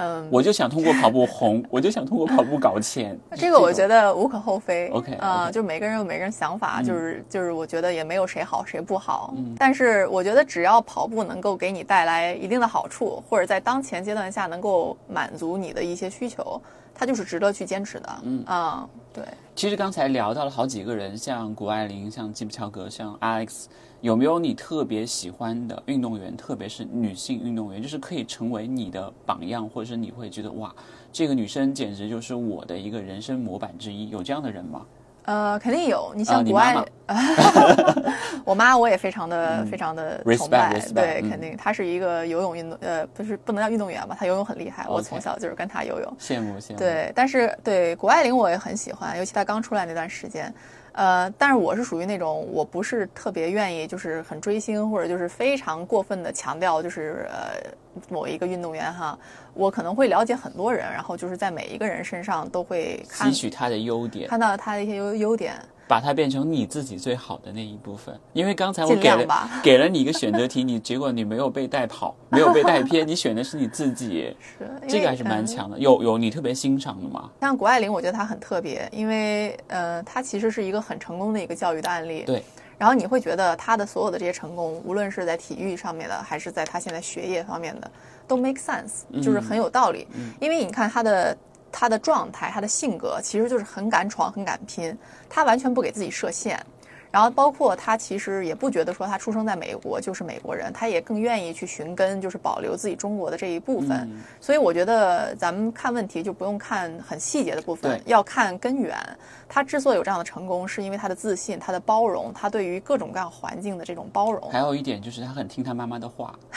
[0.00, 3.18] 嗯，我就想通过跑步红， 我就想通过跑步搞钱。
[3.36, 4.88] 这个我觉得无可厚非。
[4.88, 9.34] OK，啊，就每个人有每个人想法，就是就是，我觉得也没有谁好谁不好。
[9.36, 16.58] 嗯但是我觉得只要跑步能够给你带来一定的好处，或者在当前阶段下能够满足你的一些需求，
[16.94, 18.20] 它就是值得去坚持的。
[18.22, 19.24] 嗯啊，对。
[19.54, 23.66] 其实刚才聊到了好几个人，像谷爱凌，像基普乔格，像 Alex。
[24.00, 30.74] 有没有你特别喜欢的运动员，特别是女性运动员，就是可以成为你的榜样，或者是你会觉得哇，
[31.12, 34.86] 这个女生简直就是我的一个人生模板之一，有这样的人吗？
[35.30, 36.12] 呃，肯定有。
[36.16, 36.74] 你像谷爱，
[38.44, 46.78] 我妈我也非常的非常的崇拜，对，肯定她是一个游泳运动，呃，不是不能叫运动员吧，她游泳很厉害，我从小就是跟她游泳，羡慕羡慕。
[46.78, 50.52] 对，但是对谷爱凌我也很喜欢，尤其她刚出来那段时间。
[50.92, 57.70] 呃，但是我是属于那种，我不是特别愿意，就是很追星，或者就是非常过分的强调，就是呃
[58.08, 59.18] 某一个运动员哈，
[59.54, 65.54] 我可能会了解很多人，然后就是在每一个人身上都会吸取他的优点，看到他的一些优优点。
[65.88, 69.26] 把它变成你自己最好的那一部分，因为刚才我给了
[69.60, 75.76] 给了你一个选择题，你结果你没有被带跑， 没有被带偏，你选的是你自己，是这个还是蛮强的。
[75.76, 77.28] 有有你特别欣赏的吗？
[77.40, 82.22] 像谷爱凌，我觉得她很特别，因为呃，她其实是一个很成功的一个教育的案例。
[82.24, 82.40] 对，
[82.80, 87.88] 然后你会觉得他的所有的这些成功，无论是在体育上面的，还是在他现在学业方面的，
[88.26, 90.08] 都 make sense，就是很有道理。
[90.40, 91.36] 因为你看他的。
[91.72, 94.92] 他的状态，他的性格，其实就是很敢闯，很敢拼。
[95.28, 96.60] 他完全不给自己设限。
[97.12, 104.10] 然后包括他其实也不觉得说他出生在美国就是美国人，他也更愿意去寻根，就是保留自己中国的这一部分。
[104.40, 108.98] 所以我觉得咱们看问题就不用看很细节的部分，要看根源。
[109.52, 114.48] 他之所以有这样的成功，是因为他的自信、他的包容、他对于各种各样环境的这种包容。
[114.48, 116.38] 还有一点就是他很听他妈妈的话，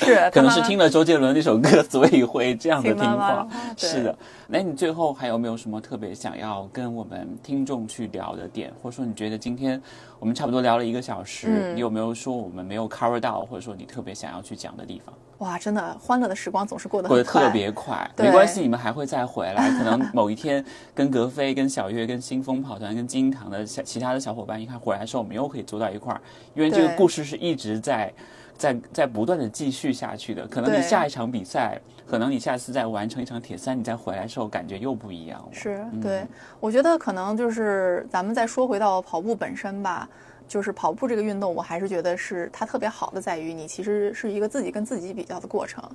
[0.00, 3.46] 是 可能是听了周杰伦那首歌，所以会这样的听话。
[3.76, 9.82] 是的，那你最后还有没有什么特别想要跟我们听众去聊的点，或者说你觉得今今天
[10.20, 15.12] 我们差不多聊了一个小时，你有没有说我们没有 cover 到，或者说你特别想要去讲的地方？
[15.40, 19.68] 哇，真的欢乐的时光总是过得过得特别快，没关系，你们还会再回来。
[19.70, 20.64] 可能某一天
[20.94, 26.20] 跟格飞、跟小月、跟新风跑团、跟金堂的小其他的小伙伴一看回来的时候，我们又可以坐到一块儿，
[26.54, 28.12] 因为这个故事是一直在。
[28.60, 35.48] 在在不断的继续下去的，可能你下一场比赛，可能你下次再完成一场铁三，你再回来的时候感觉又不一样了。
[35.50, 36.26] 是对，
[36.60, 40.06] 我觉得可能就是咱们再说回到跑步本身吧，
[40.50, 45.88] 就是跑步这个运动，我还是觉得是它特别好的在于你其实是一个自己跟自己比较的过程，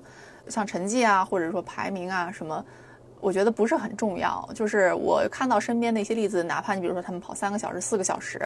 [0.48, 2.64] 像成绩啊，或者说排名啊什么。
[3.20, 8.40] 我觉得不是很重要，就是我看到身边的一些例子，哪怕你比如说他们跑三个小时、四个小时，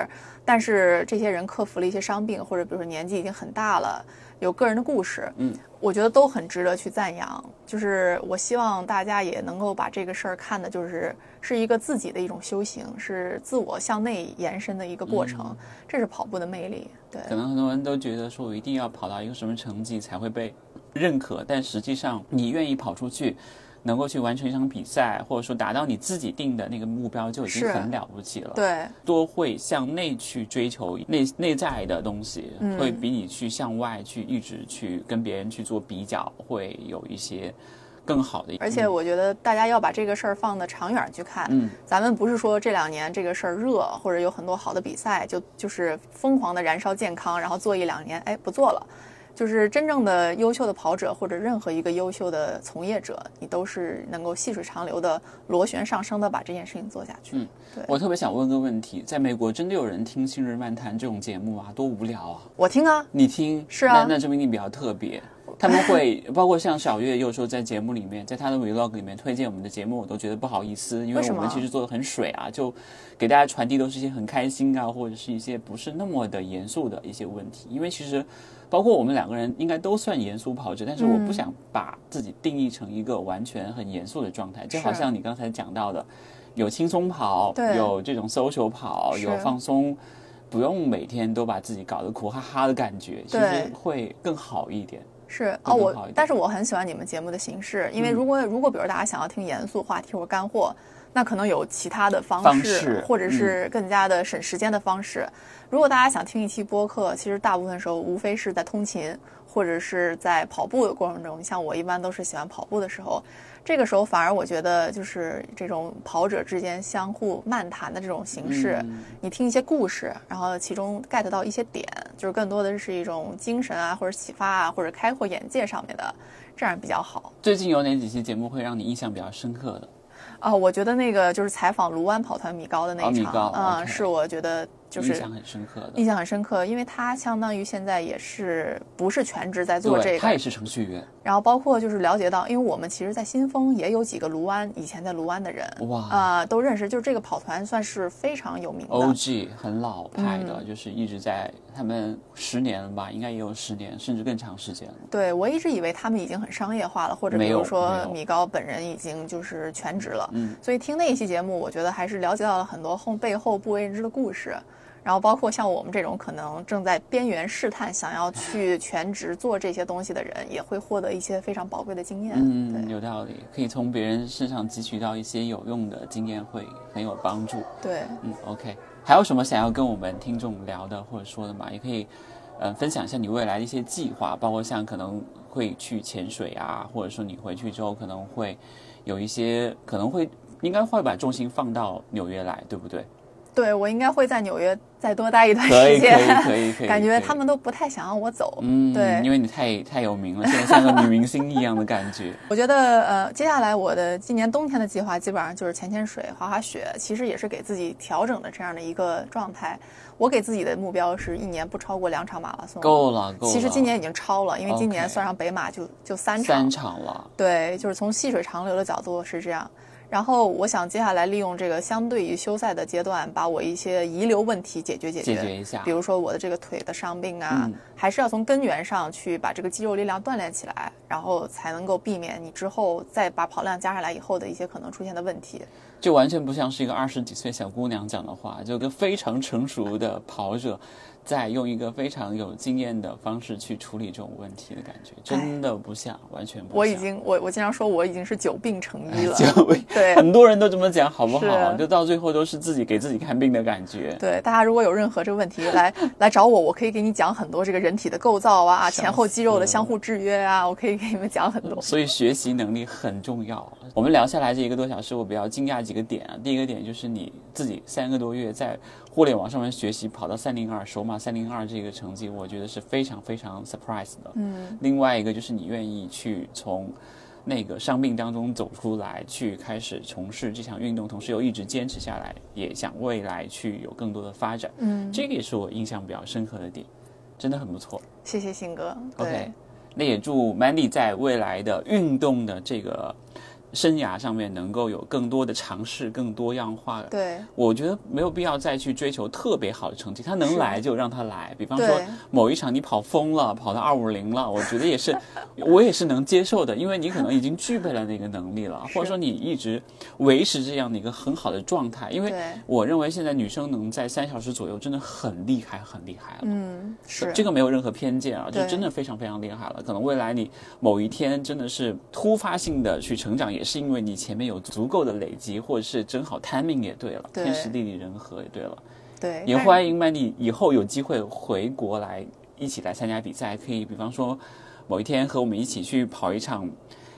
[0.45, 4.05] 但是这些人克服了一些伤病，或者比如说年纪已经很大了，
[4.39, 7.43] 有个人的故事，嗯，我觉得都很值得去赞扬。
[7.65, 15.53] 就是我希望大家也能够把这个事儿看的，就是是一个自己的一种修行，是自我向内延伸的一个过程，
[15.89, 16.89] 这是跑步的魅力。
[17.11, 20.53] 对，可能很多人都觉得说我一定要跑到一个什么成绩才会被
[20.93, 23.35] 认可，但实际上你愿意跑出去。
[23.83, 28.51] 能够去完成一场比赛，或者说达到你自己定的那个目标，就已经很了不起了。
[28.55, 37.53] 对，多会向内去追求内内在的东西，会比你去向外去一直去跟别人去做比较，会有一些
[38.05, 38.57] 更好的。
[38.59, 41.47] 而且我觉得大家要把这个事儿放的长远去看。
[41.49, 48.87] 嗯，咱们不是说这两年这个事儿热，或者有很多好的比赛，就就是疯狂的燃烧健康，然后做一两年，哎，不做了。
[49.39, 57.37] 就是真正的优秀的跑者，或者任何一个优秀的从业者，你都是能够细水长流的螺旋上升的把这件事情做下去。
[57.37, 57.85] 嗯，对。
[57.87, 61.71] 我特别想问个问题，在美国真的有人听《新日漫谈》这种节目啊？
[61.73, 62.41] 多无聊啊！
[62.57, 65.23] 我听啊，你听是啊，那证明你比较特别。
[65.59, 72.73] 他们会 包括像小月，有时候在节目里面，在他的 vlog 里面推荐我们的节目，我都觉得不好意思，因为我们其实做的很水啊，就
[73.17, 78.25] 给大家传递都是一些很开心啊，或者是一些不是那么的严肃的一些问题，因为其实。
[78.71, 86.05] 包括我们两个人应该都算严肃跑者，但是我不想把自己定义成一个完全很严肃的状态，就好像你刚才讲到的。
[86.53, 89.97] 有轻松跑，有这种 social 跑，有放松，
[90.51, 95.01] 不用每天都把自己搞得苦哈哈的感觉，其实会更好一点。
[95.29, 98.13] 是哦，我但是我很喜欢你们节目的形式，因为嗯。
[98.13, 100.75] 如果、如果比如大家想要听严肃话题或者干货，
[101.13, 105.25] 那可能有其他的方式，方式或者是更加的省时间的方式。
[105.69, 109.15] 如果大家想听一期播客，其实大部分时候无非是在通勤
[109.51, 113.23] 或者是在跑步的过程中，像我一般都是喜欢跑步的时候。
[113.61, 121.85] 这个时候反而我觉得就是这种跑者之间相互漫谈的这种形式，嗯你听一些故事，然后其中 get 到一些点，
[122.17, 126.15] 就是更多的是一种精神啊，或者启发啊，或者开阔眼界上面的，
[126.55, 129.87] 这样比较好最近有哪几期节目会让你印象比较深刻的？
[130.39, 135.91] 啊、我觉得那个就是采访卢湾跑团米高的那一场，嗯是我觉得就是印象很深刻的。
[135.95, 141.03] 印象很深刻，因为他相当于现在也是不是全职在做，这个他也，是程序员。
[141.21, 148.93] 然后包括就是了解到，因为我们其实，在新丰也有几个卢湾以前在卢湾的人，哇啊、都认识，就是这个跑团算是非常有名的。
[148.95, 154.95] OG 很老派的，嗯就是一直在他们十年了吧，应该也有十年，甚至更长时间了。
[155.11, 160.27] 对我一直以为他们已经很商业化了，或者比如说米高本人已经就是全职了。
[160.33, 164.57] 嗯，所以听那一期节目，我觉得还是了解到了很多后背后不为人知的故事。
[165.03, 172.35] 然后包括像我们这种可能正在边缘试探，想要去全职做这些东西的人，也会获得一些非常宝贵的经验。
[172.37, 177.63] 嗯，有道理，可以从别人身上汲取到一些有用的经验，会很有帮助。
[177.81, 181.69] 对，嗯，OK，还有什么想要跟我们听众聊的或者说的吗？
[181.71, 182.05] 也可以，
[182.59, 188.57] 呃，分享一下你未来的一些计划，包括像可能会去潜水啊，或者说你回去之后可能会
[189.05, 190.29] 有一些，可能会
[190.61, 193.05] 应该会把重心放到纽约来，对不对？
[193.59, 196.43] 对我应该会在纽约再多待一段时间。
[196.43, 196.87] 可以，可以。
[196.89, 198.59] 感觉他们都不太想让我走。
[198.61, 202.33] 嗯，对因为你太太有名了，现在像个女明星一样的感觉。
[202.49, 209.77] 我觉得呃，接下来我的今年冬天的计划基本上就是潜潜水、滑滑雪，其实也是给自己调整的这样的一个状态。
[210.17, 212.81] 我给自己的目标是一年不超过两场马拉松。
[212.81, 213.53] 够了，够了。
[213.53, 216.57] 其实今年已经超了，因为今年算上北马就就三场。
[216.57, 219.69] 三场了，对，就是从细水长流的角度是这样。
[220.09, 225.35] 然后我想接下来利用这个相对于休赛的阶段，把我一些遗留问题解决解决。
[225.35, 235.61] 解决一下比如说我的这个腿的伤病啊，嗯还是要从根源上去把这个肌肉力量锻炼起来，然后才能够避免你之后再把跑量加上来以后的一些可能出现的问题。
[236.01, 240.79] 就完全不像是一个二十几岁小姑娘讲的话，就跟非常成熟的跑者，
[241.29, 246.77] 在用一个非常有经验的方式去处理这种问题的感觉，真的不像，完全不像。
[246.79, 249.35] 我已经我我经常说我已经是久病成医了。
[249.37, 249.45] 就
[249.93, 251.73] 对很多人都这么讲，好不好？
[251.75, 254.17] 就到最后都是自己给自己看病的感觉。
[254.19, 261.79] 对，大家如果有任何这个问题，来 来找我，我可以给你讲很多这个人体的构造啊，前后肌肉的相互制约啊，我可以给你们讲很多。
[261.79, 263.71] 所以学习能力很重要。
[263.93, 266.35] 我们聊下来这一个多小时，我比较惊讶几个点啊。
[266.43, 268.75] 第一个点就是你自己三个多月在
[269.09, 274.31] 互联网上面学习，跑到三零二首马三零二这个成绩，我觉得是非常非常 surprise 的。
[274.35, 276.89] 嗯，另外一个就是你愿意去从
[277.43, 284.71] 那个伤病当中走出来，去开始从事这项运动，同时又一直坚持下来，也想未来去有更多的发展。
[284.77, 286.85] 嗯，这个也是我印象比较深刻的点，
[287.37, 287.99] 真的很不错。
[288.23, 288.95] 谢谢信哥。
[289.17, 289.51] OK，
[289.95, 293.15] 那也祝 Mandy 在未来的运动的这个
[293.73, 297.01] 生涯上面能够有更多的尝试，更多样化。
[297.03, 301.55] 对我觉得没有必要再去追求特别好的成绩，他能来就让他来。
[301.57, 301.87] 比方说
[302.31, 305.15] 某一场你跑疯了，跑到二五零了，我觉得也是，
[305.65, 309.81] 我也是能接受的，因为你可能已经具备了那个能力了，或者说你一直
[310.17, 312.09] 维持这样的一个很好的状态。
[312.09, 312.33] 因为
[312.65, 316.39] 我认为现在女生能在三小时左右真的很厉害，很厉害了。
[316.43, 319.83] 嗯，是这个没有任何偏见啊，就真的非常非常厉害了。
[319.85, 320.49] 可能未来你
[320.79, 328.77] 某一天真的是突发性的去成长，也是因为你前面有足够的累积，或者是正好 timing 也对了，对天时地利人和也对了。
[329.19, 332.25] 对，也欢迎曼妮以后有机会回国来
[332.57, 334.37] 一起来参加比赛，可以比方说
[334.87, 336.69] 某一天和我们一起去跑一场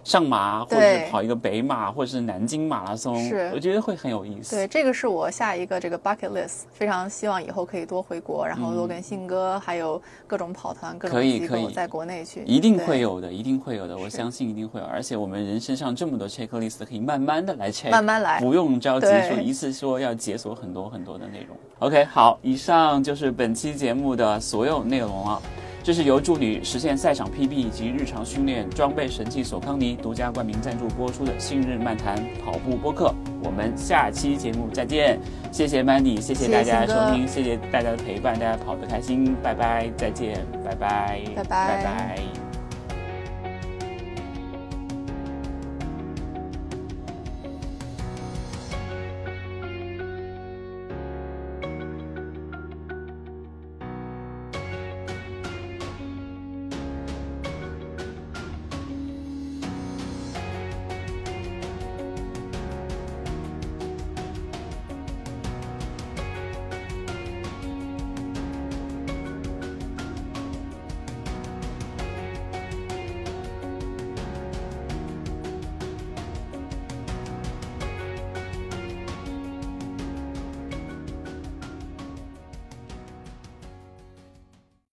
[0.04, 4.56] 上马，或者是跑一个北马，或者是南京马拉松，是我觉得会很有意思。
[4.56, 14.86] 对，这个是我下一个这个 bucket list，非常希望以后可以多回国，然后多跟信哥还有各种跑团、各种机可以可以构在国内去，一定会有的，一定会有的，我相信一定会有。
[14.88, 21.56] 而且我们人身上这么多 checklist，可以慢慢的来 check，慢慢来不用着急说一次说要解锁很多很多的内容。
[21.80, 25.42] OK，好，以上就是本期节目的所有内容了。
[25.84, 33.08] 这是由助理实现赛场 PB 以及日常训练装备神器索康尼独家冠名赞助播出的《信日漫谈跑步播客》，
[33.44, 35.20] 我们下期节目再见。
[35.52, 42.51] 谢谢 Mandy，谢谢大家收听，谢谢大家的陪伴，大家跑得开心，拜拜，再见，拜拜，拜拜拜拜。